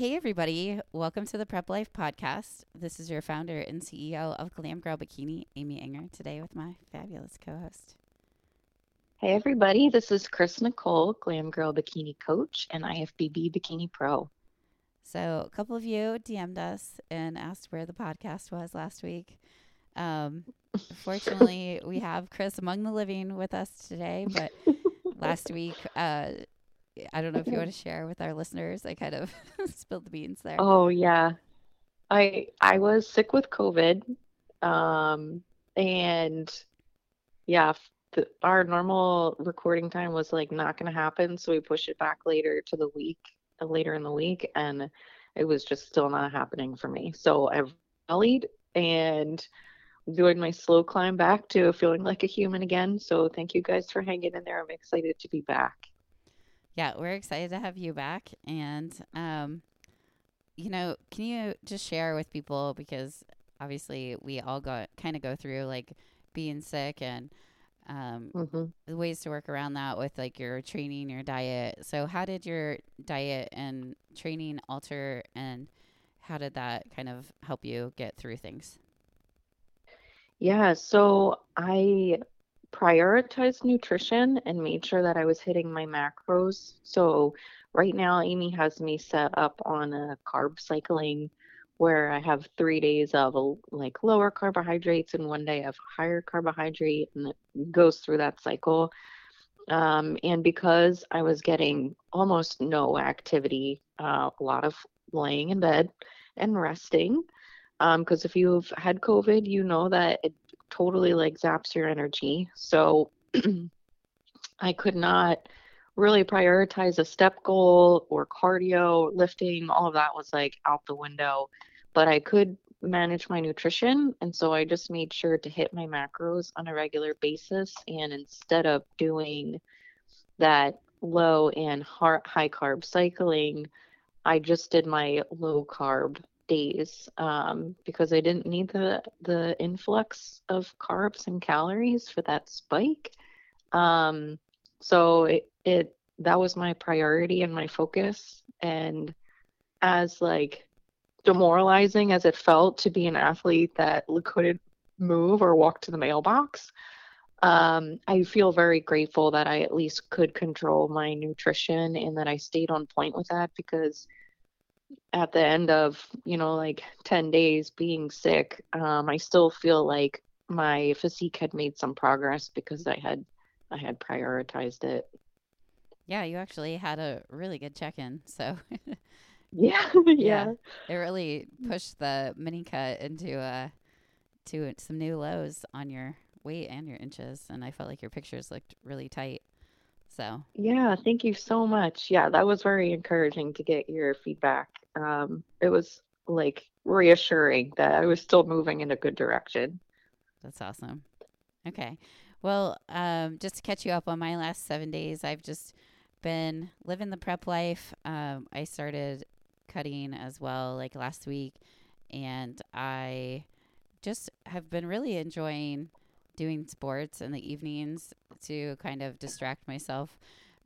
Hey, 0.00 0.16
everybody. 0.16 0.80
Welcome 0.94 1.26
to 1.26 1.36
the 1.36 1.44
Prep 1.44 1.68
Life 1.68 1.92
Podcast. 1.92 2.64
This 2.74 2.98
is 2.98 3.10
your 3.10 3.20
founder 3.20 3.58
and 3.58 3.82
CEO 3.82 4.34
of 4.36 4.54
Glam 4.54 4.80
Girl 4.80 4.96
Bikini, 4.96 5.44
Amy 5.56 5.78
Ehinger, 5.78 6.10
today 6.10 6.40
with 6.40 6.56
my 6.56 6.76
fabulous 6.90 7.36
co 7.36 7.54
host. 7.58 7.96
Hey, 9.18 9.34
everybody. 9.34 9.90
This 9.90 10.10
is 10.10 10.26
Chris 10.26 10.62
Nicole, 10.62 11.12
Glam 11.20 11.50
Girl 11.50 11.74
Bikini 11.74 12.18
Coach 12.18 12.66
and 12.70 12.82
IFBB 12.82 13.52
Bikini 13.52 13.92
Pro. 13.92 14.30
So, 15.02 15.44
a 15.46 15.54
couple 15.54 15.76
of 15.76 15.84
you 15.84 16.16
DM'd 16.18 16.56
us 16.56 16.98
and 17.10 17.36
asked 17.36 17.66
where 17.68 17.84
the 17.84 17.92
podcast 17.92 18.50
was 18.50 18.74
last 18.74 19.02
week. 19.02 19.36
Um, 19.96 20.44
fortunately, 21.04 21.82
we 21.84 21.98
have 21.98 22.30
Chris 22.30 22.56
among 22.56 22.84
the 22.84 22.92
living 22.92 23.36
with 23.36 23.52
us 23.52 23.68
today, 23.86 24.26
but 24.30 24.50
last 25.18 25.50
week, 25.50 25.76
uh, 25.94 26.30
I 27.12 27.22
don't 27.22 27.32
know 27.32 27.40
if 27.40 27.46
you 27.46 27.58
want 27.58 27.72
to 27.72 27.78
share 27.78 28.06
with 28.06 28.20
our 28.20 28.34
listeners. 28.34 28.84
I 28.84 28.94
kind 28.94 29.14
of 29.14 29.32
spilled 29.74 30.06
the 30.06 30.10
beans 30.10 30.40
there. 30.42 30.56
Oh 30.58 30.88
yeah, 30.88 31.32
I 32.10 32.48
I 32.60 32.78
was 32.78 33.08
sick 33.08 33.32
with 33.32 33.50
COVID, 33.50 34.02
um, 34.62 35.42
and 35.76 36.52
yeah, 37.46 37.72
the, 38.12 38.26
our 38.42 38.64
normal 38.64 39.36
recording 39.38 39.90
time 39.90 40.12
was 40.12 40.32
like 40.32 40.52
not 40.52 40.76
going 40.78 40.92
to 40.92 40.98
happen, 40.98 41.38
so 41.38 41.52
we 41.52 41.60
pushed 41.60 41.88
it 41.88 41.98
back 41.98 42.18
later 42.26 42.62
to 42.66 42.76
the 42.76 42.88
week, 42.94 43.18
uh, 43.60 43.66
later 43.66 43.94
in 43.94 44.02
the 44.02 44.12
week, 44.12 44.50
and 44.54 44.90
it 45.36 45.44
was 45.44 45.64
just 45.64 45.86
still 45.86 46.10
not 46.10 46.32
happening 46.32 46.76
for 46.76 46.88
me. 46.88 47.12
So 47.14 47.48
I've 47.48 47.72
rallied 48.08 48.48
and 48.74 49.46
doing 50.12 50.38
my 50.38 50.50
slow 50.50 50.82
climb 50.82 51.16
back 51.16 51.48
to 51.48 51.72
feeling 51.72 52.02
like 52.02 52.24
a 52.24 52.26
human 52.26 52.62
again. 52.62 52.98
So 52.98 53.28
thank 53.28 53.54
you 53.54 53.62
guys 53.62 53.90
for 53.90 54.02
hanging 54.02 54.34
in 54.34 54.44
there. 54.44 54.60
I'm 54.60 54.70
excited 54.70 55.18
to 55.20 55.28
be 55.28 55.42
back 55.42 55.89
yeah, 56.74 56.92
we're 56.96 57.12
excited 57.12 57.50
to 57.50 57.58
have 57.58 57.76
you 57.76 57.92
back. 57.92 58.30
And, 58.46 58.94
um, 59.14 59.62
you 60.56 60.70
know, 60.70 60.96
can 61.10 61.24
you 61.24 61.54
just 61.64 61.86
share 61.86 62.14
with 62.14 62.30
people 62.30 62.74
because 62.74 63.24
obviously 63.60 64.16
we 64.20 64.40
all 64.40 64.60
got 64.60 64.88
kind 64.96 65.16
of 65.16 65.22
go 65.22 65.36
through 65.36 65.64
like 65.64 65.92
being 66.32 66.60
sick 66.60 67.02
and 67.02 67.30
um, 67.88 68.30
mm-hmm. 68.34 68.96
ways 68.96 69.20
to 69.20 69.30
work 69.30 69.48
around 69.48 69.74
that 69.74 69.98
with 69.98 70.16
like 70.16 70.38
your 70.38 70.62
training, 70.62 71.10
your 71.10 71.22
diet. 71.22 71.80
So, 71.82 72.06
how 72.06 72.24
did 72.24 72.46
your 72.46 72.78
diet 73.04 73.48
and 73.52 73.96
training 74.14 74.60
alter, 74.68 75.24
and 75.34 75.66
how 76.20 76.38
did 76.38 76.54
that 76.54 76.84
kind 76.94 77.08
of 77.08 77.32
help 77.42 77.64
you 77.64 77.92
get 77.96 78.16
through 78.16 78.36
things? 78.36 78.78
Yeah, 80.38 80.74
so 80.74 81.40
I 81.56 82.20
prioritized 82.72 83.64
nutrition 83.64 84.40
and 84.46 84.62
made 84.62 84.84
sure 84.84 85.02
that 85.02 85.16
I 85.16 85.24
was 85.24 85.40
hitting 85.40 85.72
my 85.72 85.86
macros. 85.86 86.74
So 86.82 87.34
right 87.72 87.94
now, 87.94 88.20
Amy 88.20 88.50
has 88.50 88.80
me 88.80 88.98
set 88.98 89.36
up 89.36 89.60
on 89.64 89.92
a 89.92 90.16
carb 90.26 90.58
cycling 90.60 91.30
where 91.78 92.10
I 92.10 92.20
have 92.20 92.46
three 92.58 92.78
days 92.78 93.14
of 93.14 93.34
like 93.70 94.02
lower 94.02 94.30
carbohydrates 94.30 95.14
and 95.14 95.26
one 95.26 95.46
day 95.46 95.64
of 95.64 95.74
higher 95.96 96.20
carbohydrate, 96.20 97.08
and 97.14 97.28
it 97.28 97.72
goes 97.72 97.98
through 97.98 98.18
that 98.18 98.40
cycle. 98.42 98.92
Um, 99.68 100.18
and 100.22 100.42
because 100.42 101.04
I 101.10 101.22
was 101.22 101.40
getting 101.40 101.94
almost 102.12 102.60
no 102.60 102.98
activity, 102.98 103.80
uh, 103.98 104.30
a 104.38 104.42
lot 104.44 104.64
of 104.64 104.74
laying 105.12 105.50
in 105.50 105.60
bed 105.60 105.88
and 106.36 106.60
resting, 106.60 107.22
because 107.78 108.24
um, 108.24 108.28
if 108.28 108.36
you've 108.36 108.70
had 108.76 109.00
COVID, 109.00 109.46
you 109.46 109.64
know 109.64 109.88
that 109.88 110.20
it 110.22 110.34
totally 110.70 111.14
like 111.14 111.38
zaps 111.38 111.74
your 111.74 111.88
energy. 111.88 112.48
So 112.54 113.10
I 114.60 114.72
could 114.72 114.96
not 114.96 115.48
really 115.96 116.24
prioritize 116.24 116.98
a 116.98 117.04
step 117.04 117.42
goal 117.42 118.06
or 118.08 118.26
cardio, 118.26 119.10
lifting, 119.14 119.68
all 119.70 119.88
of 119.88 119.94
that 119.94 120.14
was 120.14 120.32
like 120.32 120.56
out 120.66 120.84
the 120.86 120.94
window. 120.94 121.48
But 121.92 122.08
I 122.08 122.20
could 122.20 122.56
manage 122.82 123.28
my 123.28 123.40
nutrition. 123.40 124.14
And 124.20 124.34
so 124.34 124.52
I 124.52 124.64
just 124.64 124.90
made 124.90 125.12
sure 125.12 125.38
to 125.38 125.48
hit 125.50 125.74
my 125.74 125.86
macros 125.86 126.52
on 126.56 126.68
a 126.68 126.74
regular 126.74 127.14
basis. 127.20 127.74
And 127.88 128.12
instead 128.12 128.66
of 128.66 128.82
doing 128.96 129.60
that 130.38 130.80
low 131.02 131.50
and 131.50 131.82
high 131.82 132.48
carb 132.48 132.84
cycling, 132.84 133.66
I 134.24 134.38
just 134.38 134.70
did 134.70 134.86
my 134.86 135.22
low 135.30 135.64
carb 135.64 136.18
days 136.50 137.08
um, 137.16 137.76
because 137.86 138.12
I 138.12 138.20
didn't 138.20 138.44
need 138.44 138.68
the 138.68 139.02
the 139.22 139.56
influx 139.60 140.42
of 140.48 140.74
carbs 140.78 141.28
and 141.28 141.40
calories 141.40 142.08
for 142.10 142.22
that 142.22 142.48
spike. 142.48 143.12
Um, 143.72 144.38
so 144.80 145.24
it, 145.24 145.48
it 145.64 145.94
that 146.18 146.38
was 146.38 146.56
my 146.56 146.74
priority 146.74 147.42
and 147.42 147.54
my 147.54 147.68
focus. 147.68 148.42
And 148.60 149.14
as 149.80 150.20
like 150.20 150.66
demoralizing 151.24 152.12
as 152.12 152.24
it 152.24 152.36
felt 152.36 152.78
to 152.78 152.90
be 152.90 153.06
an 153.06 153.16
athlete 153.16 153.74
that 153.76 154.04
couldn't 154.24 154.60
move 154.98 155.40
or 155.40 155.54
walk 155.54 155.80
to 155.82 155.90
the 155.90 155.98
mailbox, 155.98 156.72
um, 157.42 157.98
I 158.06 158.24
feel 158.24 158.52
very 158.52 158.80
grateful 158.80 159.30
that 159.30 159.46
I 159.46 159.60
at 159.62 159.74
least 159.74 160.10
could 160.10 160.34
control 160.34 160.88
my 160.88 161.14
nutrition 161.14 161.96
and 161.96 162.18
that 162.18 162.28
I 162.28 162.36
stayed 162.36 162.70
on 162.70 162.86
point 162.86 163.16
with 163.16 163.28
that 163.28 163.50
because 163.56 164.06
at 165.12 165.32
the 165.32 165.44
end 165.44 165.70
of 165.70 166.04
you 166.24 166.36
know 166.36 166.54
like 166.54 166.82
10 167.04 167.30
days 167.30 167.70
being 167.70 168.10
sick 168.10 168.64
um, 168.72 169.08
i 169.08 169.16
still 169.16 169.50
feel 169.50 169.84
like 169.84 170.22
my 170.48 170.94
physique 170.94 171.36
had 171.36 171.54
made 171.54 171.76
some 171.78 171.94
progress 171.94 172.48
because 172.48 172.86
i 172.86 172.98
had 172.98 173.24
i 173.70 173.76
had 173.76 174.00
prioritized 174.00 174.84
it. 174.84 175.08
Yeah 176.06 176.24
you 176.24 176.36
actually 176.38 176.76
had 176.76 176.98
a 176.98 177.22
really 177.28 177.58
good 177.58 177.76
check-in 177.76 178.20
so 178.26 178.56
yeah, 179.52 179.88
yeah 180.06 180.46
yeah. 180.46 180.52
it 180.88 180.94
really 180.94 181.46
pushed 181.68 181.98
the 181.98 182.34
mini 182.36 182.64
cut 182.64 183.00
into 183.00 183.38
uh 183.38 183.68
to 184.46 184.74
some 184.78 184.98
new 184.98 185.18
lows 185.18 185.64
on 185.72 185.90
your 185.90 186.16
weight 186.42 186.68
and 186.68 186.88
your 186.88 186.96
inches 186.96 187.44
and 187.50 187.64
i 187.64 187.70
felt 187.70 187.88
like 187.88 188.02
your 188.02 188.10
pictures 188.10 188.50
looked 188.50 188.74
really 188.84 189.08
tight 189.08 189.42
so 190.08 190.42
yeah 190.54 190.96
thank 191.04 191.22
you 191.22 191.34
so 191.34 191.66
much. 191.66 192.10
Yeah 192.10 192.28
that 192.30 192.46
was 192.46 192.62
very 192.62 192.92
encouraging 192.92 193.54
to 193.54 193.62
get 193.62 193.88
your 193.88 194.14
feedback 194.14 194.68
um, 194.96 195.42
it 195.60 195.68
was 195.68 196.00
like 196.26 196.64
reassuring 196.84 197.72
that 197.76 197.92
I 197.92 198.06
was 198.06 198.20
still 198.20 198.44
moving 198.44 198.80
in 198.80 198.90
a 198.90 198.96
good 198.96 199.14
direction. 199.14 199.80
That's 200.42 200.60
awesome. 200.60 201.02
Okay. 201.66 201.98
Well, 202.42 202.78
um, 202.88 203.38
just 203.38 203.56
to 203.56 203.62
catch 203.62 203.84
you 203.84 203.92
up 203.92 204.08
on 204.08 204.18
my 204.18 204.36
last 204.36 204.66
seven 204.66 204.90
days, 204.90 205.24
I've 205.24 205.42
just 205.42 205.74
been 206.22 206.70
living 206.84 207.10
the 207.10 207.16
prep 207.16 207.46
life. 207.46 207.92
Um, 208.04 208.46
I 208.52 208.64
started 208.64 209.24
cutting 209.68 210.14
as 210.14 210.40
well, 210.40 210.76
like 210.76 210.94
last 210.94 211.26
week, 211.26 211.54
and 212.10 212.60
I 212.72 213.44
just 214.02 214.30
have 214.46 214.70
been 214.70 214.86
really 214.86 215.16
enjoying 215.16 215.90
doing 216.36 216.66
sports 216.66 217.20
in 217.20 217.32
the 217.32 217.52
evenings 217.52 218.14
to 218.46 218.76
kind 218.76 219.02
of 219.02 219.18
distract 219.18 219.68
myself 219.68 220.18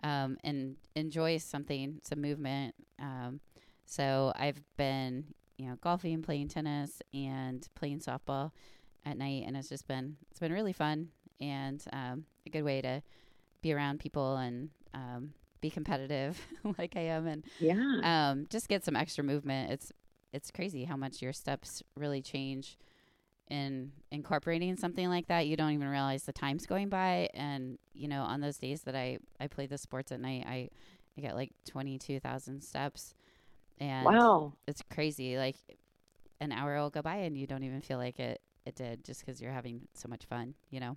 um, 0.04 0.36
and 0.44 0.76
enjoy 0.94 1.38
something, 1.38 1.98
some 2.04 2.20
movement. 2.20 2.74
Um, 3.00 3.40
so 3.84 4.32
I've 4.36 4.60
been, 4.76 5.26
you 5.58 5.66
know, 5.66 5.76
golfing, 5.80 6.22
playing 6.22 6.48
tennis, 6.48 7.02
and 7.12 7.66
playing 7.74 8.00
softball 8.00 8.52
at 9.04 9.18
night, 9.18 9.44
and 9.46 9.56
it's 9.56 9.68
just 9.68 9.86
been 9.86 10.16
it's 10.30 10.40
been 10.40 10.52
really 10.52 10.72
fun 10.72 11.08
and 11.40 11.82
um, 11.92 12.24
a 12.46 12.50
good 12.50 12.62
way 12.62 12.80
to 12.80 13.02
be 13.62 13.72
around 13.72 14.00
people 14.00 14.36
and 14.36 14.70
um, 14.94 15.32
be 15.60 15.70
competitive 15.70 16.40
like 16.78 16.96
I 16.96 17.00
am, 17.00 17.26
and 17.26 17.44
yeah, 17.60 18.30
um, 18.30 18.46
just 18.50 18.68
get 18.68 18.84
some 18.84 18.96
extra 18.96 19.24
movement. 19.24 19.72
It's 19.72 19.92
it's 20.32 20.50
crazy 20.50 20.84
how 20.84 20.96
much 20.96 21.22
your 21.22 21.32
steps 21.32 21.82
really 21.96 22.22
change 22.22 22.76
in 23.48 23.92
incorporating 24.10 24.76
something 24.76 25.08
like 25.08 25.28
that. 25.28 25.46
You 25.46 25.56
don't 25.56 25.72
even 25.72 25.88
realize 25.88 26.24
the 26.24 26.32
time's 26.32 26.66
going 26.66 26.88
by 26.88 27.28
and 27.34 27.78
you 27.92 28.08
know 28.08 28.22
on 28.22 28.40
those 28.40 28.58
days 28.58 28.82
that 28.82 28.94
i 28.94 29.18
i 29.40 29.46
play 29.46 29.66
the 29.66 29.78
sports 29.78 30.10
at 30.12 30.20
night 30.20 30.44
i 30.46 30.68
i 31.16 31.20
get 31.20 31.36
like 31.36 31.52
22000 31.64 32.62
steps 32.62 33.14
and 33.78 34.04
wow. 34.04 34.52
it's 34.66 34.82
crazy 34.92 35.36
like 35.36 35.56
an 36.40 36.52
hour 36.52 36.76
will 36.76 36.90
go 36.90 37.02
by 37.02 37.16
and 37.16 37.36
you 37.36 37.46
don't 37.46 37.62
even 37.62 37.80
feel 37.80 37.98
like 37.98 38.18
it 38.18 38.40
it 38.66 38.74
did 38.74 39.04
just 39.04 39.24
because 39.24 39.40
you're 39.40 39.52
having 39.52 39.82
so 39.94 40.08
much 40.08 40.24
fun 40.24 40.54
you 40.70 40.80
know? 40.80 40.96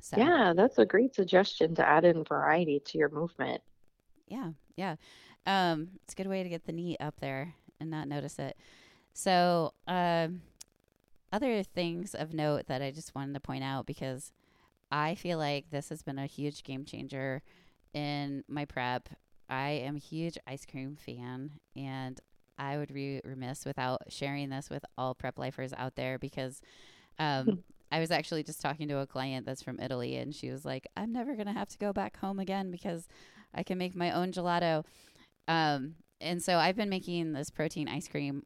So 0.00 0.16
yeah 0.16 0.52
that's 0.54 0.78
a 0.78 0.86
great 0.86 1.14
suggestion 1.14 1.74
to 1.76 1.86
add 1.86 2.04
in 2.04 2.24
variety 2.24 2.80
to 2.80 2.98
your 2.98 3.08
movement. 3.08 3.62
Yeah 4.28 4.50
yeah. 4.76 4.96
Um 5.46 5.88
it's 6.04 6.14
a 6.14 6.16
good 6.16 6.28
way 6.28 6.42
to 6.42 6.48
get 6.48 6.66
the 6.66 6.72
NEAT 6.72 6.98
up 7.00 7.20
there 7.20 7.54
and 7.80 7.90
not 7.90 8.08
notice 8.08 8.38
it. 8.38 8.56
So 9.12 9.74
um 9.86 10.42
other 11.32 11.62
things 11.62 12.14
of 12.14 12.34
note 12.34 12.66
that 12.66 12.82
i 12.82 12.90
just 12.90 13.14
wanted 13.14 13.32
to 13.32 13.40
point 13.40 13.64
out 13.64 13.86
because 13.86 14.32
i 14.90 15.14
feel 15.14 15.38
like 15.38 15.70
this 15.70 15.88
has 15.88 16.02
been 16.02 16.18
a 16.18 16.26
huge 16.26 16.62
game 16.62 16.84
changer 16.84 17.42
in 17.94 18.44
my 18.48 18.64
prep 18.64 19.08
I 19.52 19.82
am 19.84 19.96
a 19.96 19.98
huge 19.98 20.38
ice 20.46 20.64
cream 20.64 20.96
fan, 20.96 21.50
and 21.76 22.18
I 22.56 22.78
would 22.78 22.92
be 22.94 23.20
remiss 23.22 23.66
without 23.66 24.00
sharing 24.08 24.48
this 24.48 24.70
with 24.70 24.82
all 24.96 25.14
prep 25.14 25.38
lifers 25.38 25.74
out 25.74 25.94
there 25.94 26.18
because 26.18 26.62
um, 27.18 27.62
I 27.92 28.00
was 28.00 28.10
actually 28.10 28.44
just 28.44 28.62
talking 28.62 28.88
to 28.88 29.00
a 29.00 29.06
client 29.06 29.44
that's 29.44 29.62
from 29.62 29.78
Italy, 29.78 30.16
and 30.16 30.34
she 30.34 30.50
was 30.50 30.64
like, 30.64 30.86
"I'm 30.96 31.12
never 31.12 31.36
gonna 31.36 31.52
have 31.52 31.68
to 31.68 31.76
go 31.76 31.92
back 31.92 32.16
home 32.16 32.38
again 32.38 32.70
because 32.70 33.06
I 33.52 33.62
can 33.62 33.76
make 33.76 33.94
my 33.94 34.10
own 34.12 34.32
gelato." 34.32 34.86
Um, 35.46 35.96
and 36.18 36.42
so 36.42 36.56
I've 36.56 36.76
been 36.76 36.88
making 36.88 37.34
this 37.34 37.50
protein 37.50 37.88
ice 37.88 38.08
cream. 38.08 38.44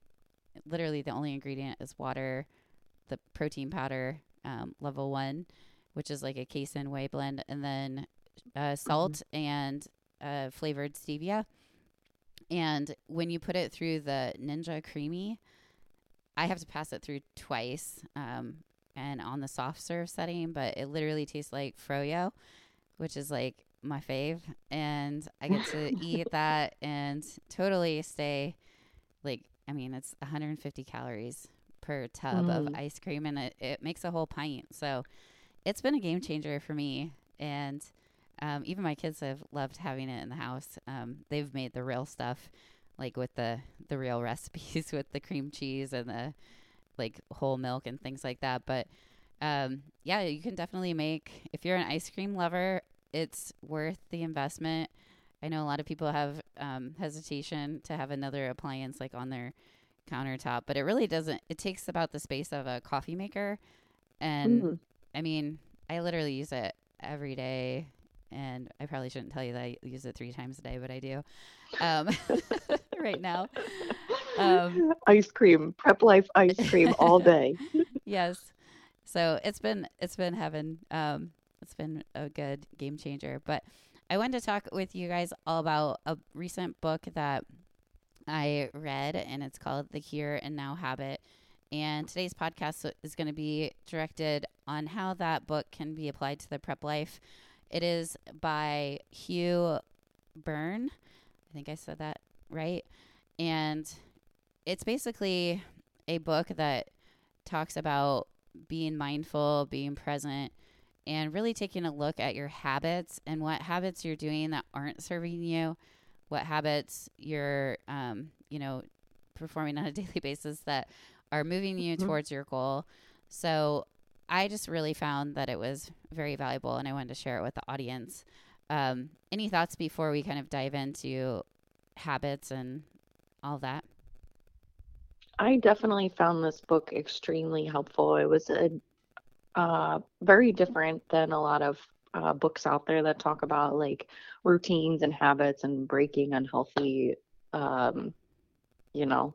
Literally, 0.66 1.02
the 1.02 1.12
only 1.12 1.34
ingredient 1.34 1.76
is 1.80 1.94
water, 1.96 2.46
the 3.06 3.20
protein 3.32 3.70
powder, 3.70 4.22
um, 4.44 4.74
level 4.80 5.12
one, 5.12 5.46
which 5.92 6.10
is 6.10 6.24
like 6.24 6.36
a 6.36 6.44
casein 6.44 6.90
whey 6.90 7.06
blend, 7.06 7.44
and 7.48 7.62
then 7.62 8.08
uh, 8.56 8.74
salt 8.74 9.22
mm-hmm. 9.32 9.36
and 9.36 9.86
uh, 10.20 10.50
flavored 10.50 10.94
stevia. 10.94 11.44
And 12.50 12.94
when 13.06 13.30
you 13.30 13.38
put 13.38 13.56
it 13.56 13.72
through 13.72 14.00
the 14.00 14.34
Ninja 14.40 14.82
Creami, 14.84 15.38
I 16.36 16.46
have 16.46 16.58
to 16.60 16.66
pass 16.66 16.92
it 16.92 17.02
through 17.02 17.20
twice 17.34 18.00
um, 18.14 18.58
and 18.94 19.20
on 19.20 19.40
the 19.40 19.48
soft 19.48 19.80
serve 19.80 20.10
setting, 20.10 20.52
but 20.52 20.76
it 20.76 20.86
literally 20.86 21.26
tastes 21.26 21.52
like 21.52 21.76
Froyo, 21.76 22.32
which 22.98 23.16
is 23.16 23.30
like 23.30 23.64
my 23.82 24.00
fave. 24.00 24.40
And 24.70 25.26
I 25.40 25.48
get 25.48 25.66
to 25.66 25.96
eat 26.02 26.28
that 26.32 26.74
and 26.82 27.24
totally 27.48 28.02
stay 28.02 28.56
like, 29.24 29.42
I 29.68 29.72
mean, 29.72 29.94
it's 29.94 30.14
150 30.20 30.84
calories 30.84 31.48
per 31.80 32.06
tub 32.08 32.46
mm. 32.46 32.56
of 32.56 32.74
ice 32.74 32.98
cream 32.98 33.26
and 33.26 33.38
it, 33.38 33.54
it 33.58 33.82
makes 33.82 34.04
a 34.04 34.10
whole 34.10 34.26
pint. 34.26 34.74
So 34.74 35.04
it's 35.64 35.80
been 35.80 35.94
a 35.94 36.00
game 36.00 36.20
changer 36.20 36.60
for 36.60 36.74
me. 36.74 37.12
And 37.38 37.84
um, 38.42 38.62
even 38.66 38.82
my 38.82 38.94
kids 38.94 39.20
have 39.20 39.42
loved 39.50 39.78
having 39.78 40.08
it 40.08 40.22
in 40.22 40.28
the 40.28 40.36
house. 40.36 40.78
Um, 40.86 41.18
they've 41.30 41.52
made 41.54 41.72
the 41.72 41.82
real 41.82 42.04
stuff, 42.04 42.50
like 42.98 43.16
with 43.16 43.34
the 43.34 43.60
the 43.88 43.98
real 43.98 44.22
recipes 44.22 44.92
with 44.92 45.10
the 45.12 45.20
cream 45.20 45.50
cheese 45.50 45.92
and 45.92 46.08
the 46.08 46.34
like 46.98 47.20
whole 47.32 47.56
milk 47.56 47.86
and 47.86 48.00
things 48.00 48.24
like 48.24 48.40
that. 48.40 48.62
But 48.66 48.86
um, 49.40 49.82
yeah, 50.02 50.22
you 50.22 50.40
can 50.40 50.54
definitely 50.54 50.94
make 50.94 51.48
if 51.52 51.64
you're 51.64 51.76
an 51.76 51.86
ice 51.86 52.10
cream 52.10 52.34
lover, 52.34 52.82
it's 53.12 53.52
worth 53.62 53.98
the 54.10 54.22
investment. 54.22 54.90
I 55.42 55.48
know 55.48 55.62
a 55.62 55.66
lot 55.66 55.80
of 55.80 55.86
people 55.86 56.10
have 56.10 56.40
um, 56.58 56.94
hesitation 56.98 57.80
to 57.84 57.96
have 57.96 58.10
another 58.10 58.48
appliance 58.48 59.00
like 59.00 59.14
on 59.14 59.30
their 59.30 59.52
countertop, 60.10 60.62
but 60.66 60.76
it 60.76 60.82
really 60.82 61.06
doesn't. 61.06 61.40
It 61.48 61.58
takes 61.58 61.88
about 61.88 62.12
the 62.12 62.20
space 62.20 62.52
of 62.52 62.66
a 62.66 62.80
coffee 62.80 63.14
maker, 63.14 63.58
and 64.20 64.62
mm-hmm. 64.62 64.74
I 65.14 65.22
mean, 65.22 65.58
I 65.88 66.00
literally 66.00 66.34
use 66.34 66.52
it 66.52 66.74
every 67.00 67.34
day 67.34 67.88
and 68.32 68.68
I 68.80 68.86
probably 68.86 69.08
shouldn't 69.08 69.32
tell 69.32 69.44
you 69.44 69.52
that 69.52 69.62
I 69.62 69.76
use 69.82 70.04
it 70.04 70.16
three 70.16 70.32
times 70.32 70.58
a 70.58 70.62
day, 70.62 70.78
but 70.80 70.90
I 70.90 70.98
do 70.98 71.22
um, 71.80 72.08
right 73.00 73.20
now. 73.20 73.46
Um, 74.38 74.92
ice 75.06 75.30
cream, 75.30 75.74
prep 75.78 76.02
life 76.02 76.26
ice 76.34 76.68
cream 76.68 76.94
all 76.98 77.18
day. 77.34 77.56
yes, 78.04 78.52
so 79.04 79.40
it's 79.44 79.58
been 79.58 79.88
it's 79.98 80.16
been 80.16 80.34
heaven. 80.34 80.78
Um, 80.90 81.30
it's 81.62 81.74
been 81.74 82.04
a 82.14 82.28
good 82.28 82.66
game 82.76 82.96
changer. 82.96 83.40
But 83.44 83.62
I 84.10 84.18
wanted 84.18 84.40
to 84.40 84.46
talk 84.46 84.68
with 84.72 84.94
you 84.94 85.08
guys 85.08 85.32
all 85.46 85.60
about 85.60 86.00
a 86.06 86.16
recent 86.34 86.80
book 86.80 87.02
that 87.14 87.44
I 88.28 88.70
read, 88.74 89.16
and 89.16 89.42
it's 89.42 89.58
called 89.58 89.88
The 89.90 89.98
Here 89.98 90.38
and 90.42 90.54
Now 90.56 90.74
Habit. 90.74 91.20
And 91.72 92.06
today's 92.06 92.32
podcast 92.32 92.90
is 93.02 93.14
going 93.16 93.26
to 93.26 93.32
be 93.32 93.72
directed 93.86 94.46
on 94.68 94.86
how 94.86 95.14
that 95.14 95.46
book 95.46 95.66
can 95.72 95.94
be 95.94 96.08
applied 96.08 96.38
to 96.40 96.50
the 96.50 96.58
prep 96.60 96.84
life 96.84 97.20
it 97.70 97.82
is 97.82 98.16
by 98.40 99.00
Hugh 99.10 99.78
Byrne. 100.34 100.90
I 101.50 101.54
think 101.54 101.68
I 101.68 101.74
said 101.74 101.98
that 101.98 102.20
right. 102.50 102.84
And 103.38 103.92
it's 104.64 104.84
basically 104.84 105.62
a 106.08 106.18
book 106.18 106.48
that 106.56 106.90
talks 107.44 107.76
about 107.76 108.28
being 108.68 108.96
mindful, 108.96 109.66
being 109.70 109.94
present, 109.94 110.52
and 111.06 111.32
really 111.32 111.54
taking 111.54 111.84
a 111.84 111.94
look 111.94 112.18
at 112.18 112.34
your 112.34 112.48
habits 112.48 113.20
and 113.26 113.40
what 113.40 113.62
habits 113.62 114.04
you're 114.04 114.16
doing 114.16 114.50
that 114.50 114.64
aren't 114.74 115.02
serving 115.02 115.42
you, 115.42 115.76
what 116.28 116.42
habits 116.42 117.08
you're, 117.16 117.78
um, 117.86 118.30
you 118.48 118.58
know, 118.58 118.82
performing 119.34 119.78
on 119.78 119.86
a 119.86 119.92
daily 119.92 120.20
basis 120.20 120.60
that 120.60 120.88
are 121.30 121.44
moving 121.44 121.78
you 121.78 121.96
mm-hmm. 121.96 122.06
towards 122.06 122.30
your 122.30 122.44
goal. 122.44 122.86
So 123.28 123.86
I 124.28 124.48
just 124.48 124.68
really 124.68 124.94
found 124.94 125.34
that 125.36 125.48
it 125.48 125.58
was 125.58 125.90
very 126.12 126.36
valuable 126.36 126.76
and 126.76 126.88
I 126.88 126.92
wanted 126.92 127.08
to 127.08 127.14
share 127.14 127.38
it 127.38 127.42
with 127.42 127.54
the 127.54 127.62
audience. 127.68 128.24
Um, 128.68 129.10
any 129.30 129.48
thoughts 129.48 129.76
before 129.76 130.10
we 130.10 130.22
kind 130.22 130.38
of 130.38 130.50
dive 130.50 130.74
into 130.74 131.42
habits 131.96 132.50
and 132.50 132.82
all 133.42 133.58
that? 133.58 133.84
I 135.38 135.56
definitely 135.56 136.12
found 136.16 136.42
this 136.42 136.60
book 136.60 136.92
extremely 136.92 137.66
helpful. 137.66 138.16
It 138.16 138.28
was 138.28 138.50
a 138.50 138.70
uh, 139.54 140.00
very 140.22 140.52
different 140.52 141.02
than 141.08 141.32
a 141.32 141.40
lot 141.40 141.62
of 141.62 141.78
uh, 142.14 142.32
books 142.32 142.66
out 142.66 142.86
there 142.86 143.02
that 143.02 143.18
talk 143.18 143.42
about 143.42 143.76
like 143.76 144.08
routines 144.44 145.02
and 145.02 145.12
habits 145.12 145.64
and 145.64 145.88
breaking 145.88 146.34
unhealthy, 146.34 147.14
um, 147.52 148.12
you 148.92 149.06
know, 149.06 149.34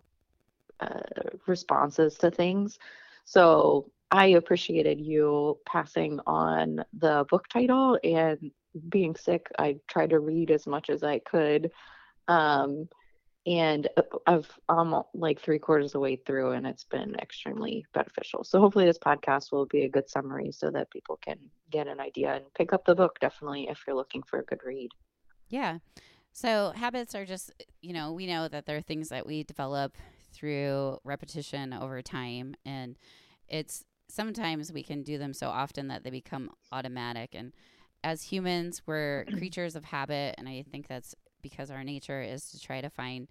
uh, 0.80 1.00
responses 1.48 2.16
to 2.16 2.32
things. 2.32 2.78
So 3.26 3.92
I 4.12 4.28
appreciated 4.28 5.00
you 5.00 5.58
passing 5.66 6.20
on 6.28 6.84
the 6.94 7.26
book 7.30 7.48
title 7.48 7.98
and 8.04 8.52
being 8.90 9.16
sick. 9.16 9.48
I 9.58 9.78
tried 9.88 10.10
to 10.12 10.20
read 10.20 10.52
as 10.52 10.68
much 10.68 10.90
as 10.90 11.04
I 11.04 11.20
could. 11.20 11.72
Um, 12.28 12.90
and 13.48 13.88
I've 14.28 14.52
I'm 14.70 14.94
like 15.16 15.40
three 15.40 15.58
quarters 15.58 15.88
of 15.88 15.94
the 15.94 16.00
way 16.00 16.16
through, 16.16 16.52
and 16.52 16.68
it's 16.68 16.84
been 16.84 17.16
extremely 17.16 17.86
beneficial. 17.94 18.44
So 18.44 18.60
hopefully, 18.60 18.86
this 18.86 19.00
podcast 19.00 19.52
will 19.52 19.66
be 19.66 19.84
a 19.84 19.90
good 19.90 20.08
summary 20.10 20.52
so 20.52 20.70
that 20.72 20.92
people 20.92 21.18
can 21.26 21.40
get 21.72 21.88
an 21.88 22.00
idea 22.00 22.36
and 22.36 22.54
pick 22.54 22.72
up 22.72 22.86
the 22.86 22.94
book. 22.94 23.20
Definitely, 23.20 23.68
if 23.70 23.82
you're 23.88 23.96
looking 23.96 24.22
for 24.22 24.40
a 24.40 24.46
good 24.46 24.60
read. 24.64 24.92
Yeah. 25.50 25.80
So 26.34 26.72
habits 26.76 27.16
are 27.16 27.26
just 27.26 27.52
you 27.82 27.94
know 27.94 28.14
we 28.14 28.28
know 28.28 28.48
that 28.48 28.68
there 28.68 28.78
are 28.78 28.82
things 28.82 29.10
that 29.10 29.26
we 29.26 29.44
develop 29.44 29.98
through 30.34 31.00
repetition 31.04 31.74
over 31.74 32.04
time, 32.04 32.54
and 32.64 32.96
it's 33.48 33.86
sometimes 34.12 34.72
we 34.72 34.84
can 34.84 35.04
do 35.04 35.18
them 35.18 35.34
so 35.34 35.48
often 35.48 35.88
that 35.88 36.04
they 36.04 36.10
become 36.10 36.52
automatic. 36.72 37.32
And 37.34 37.54
as 38.04 38.24
humans, 38.24 38.82
we're 38.86 39.26
creatures 39.38 39.76
of 39.76 39.86
habit. 39.86 40.36
And 40.38 40.48
I 40.48 40.64
think 40.70 40.88
that's 40.88 41.16
because 41.42 41.72
our 41.72 41.84
nature 41.84 42.22
is 42.22 42.52
to 42.52 42.60
try 42.60 42.82
to 42.82 42.90
find 42.90 43.30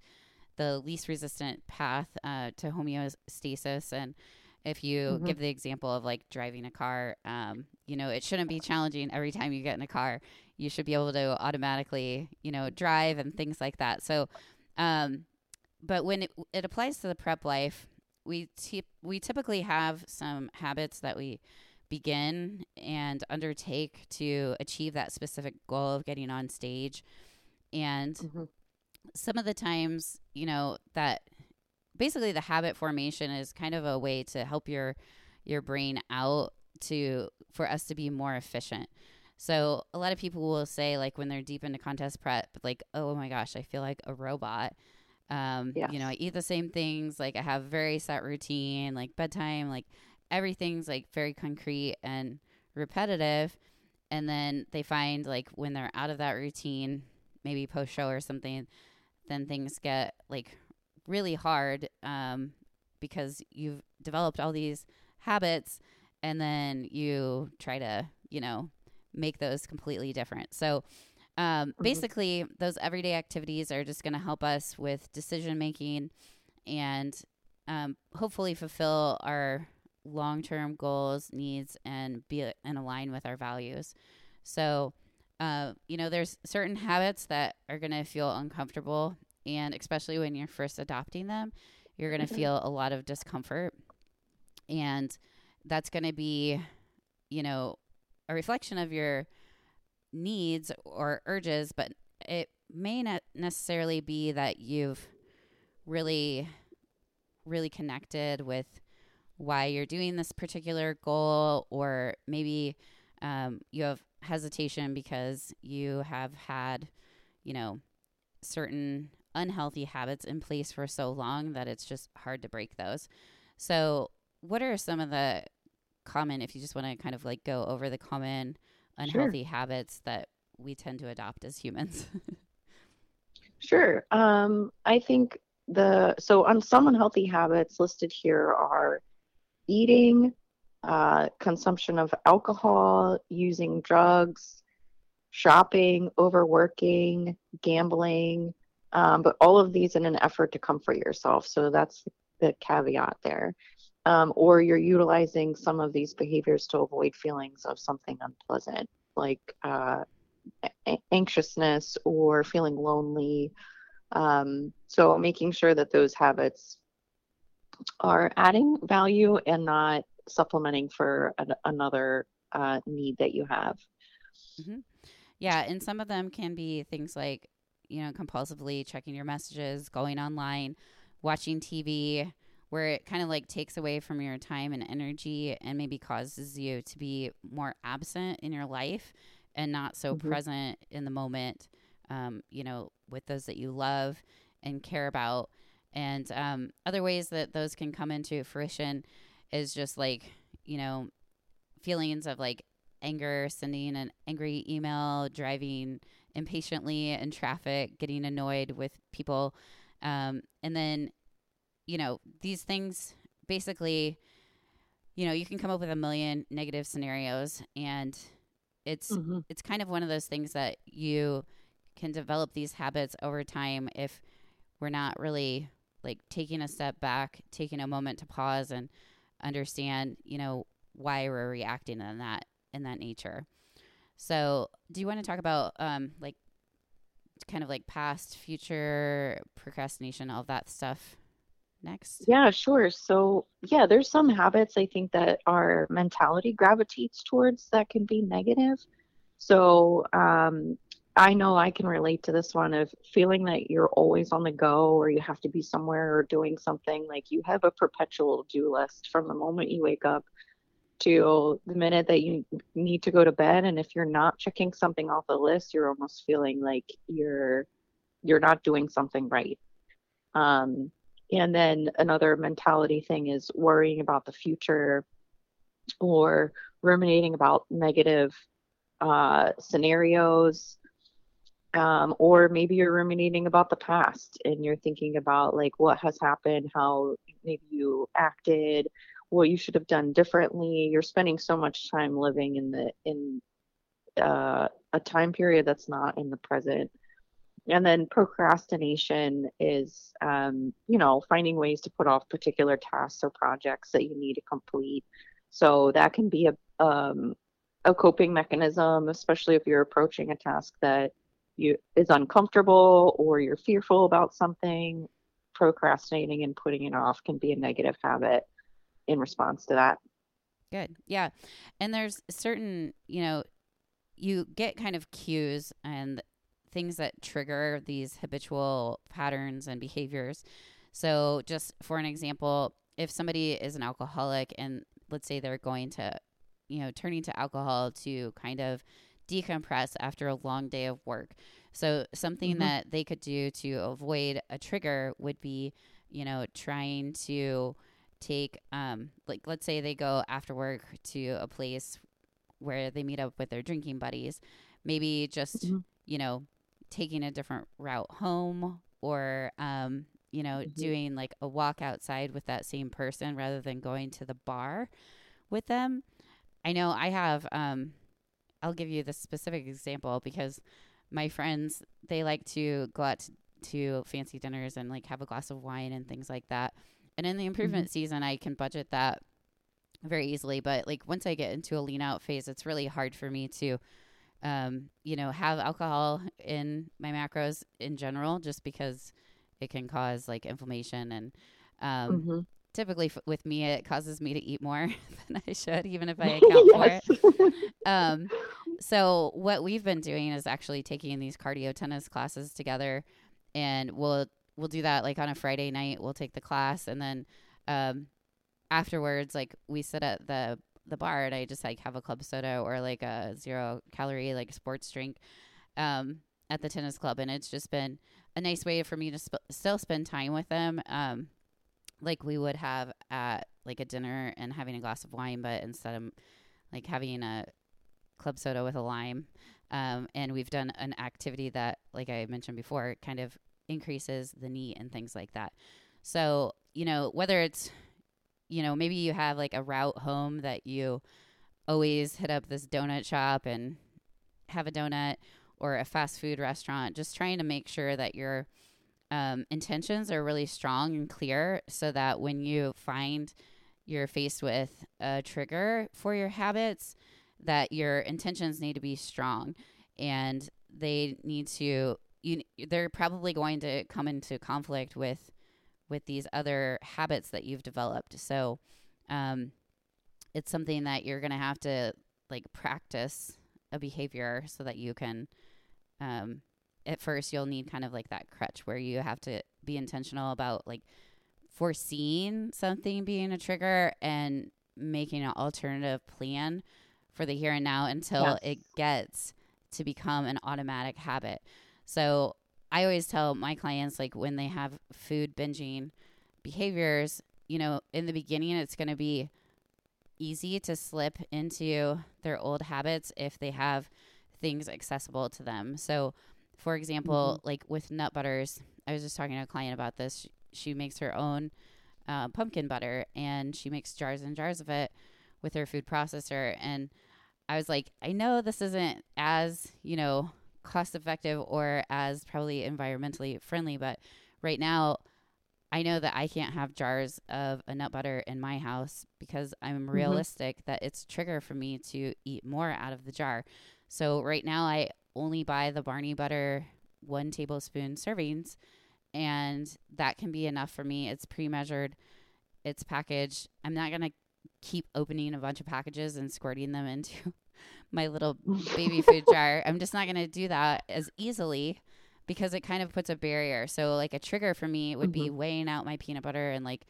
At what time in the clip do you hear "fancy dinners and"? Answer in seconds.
374.06-374.88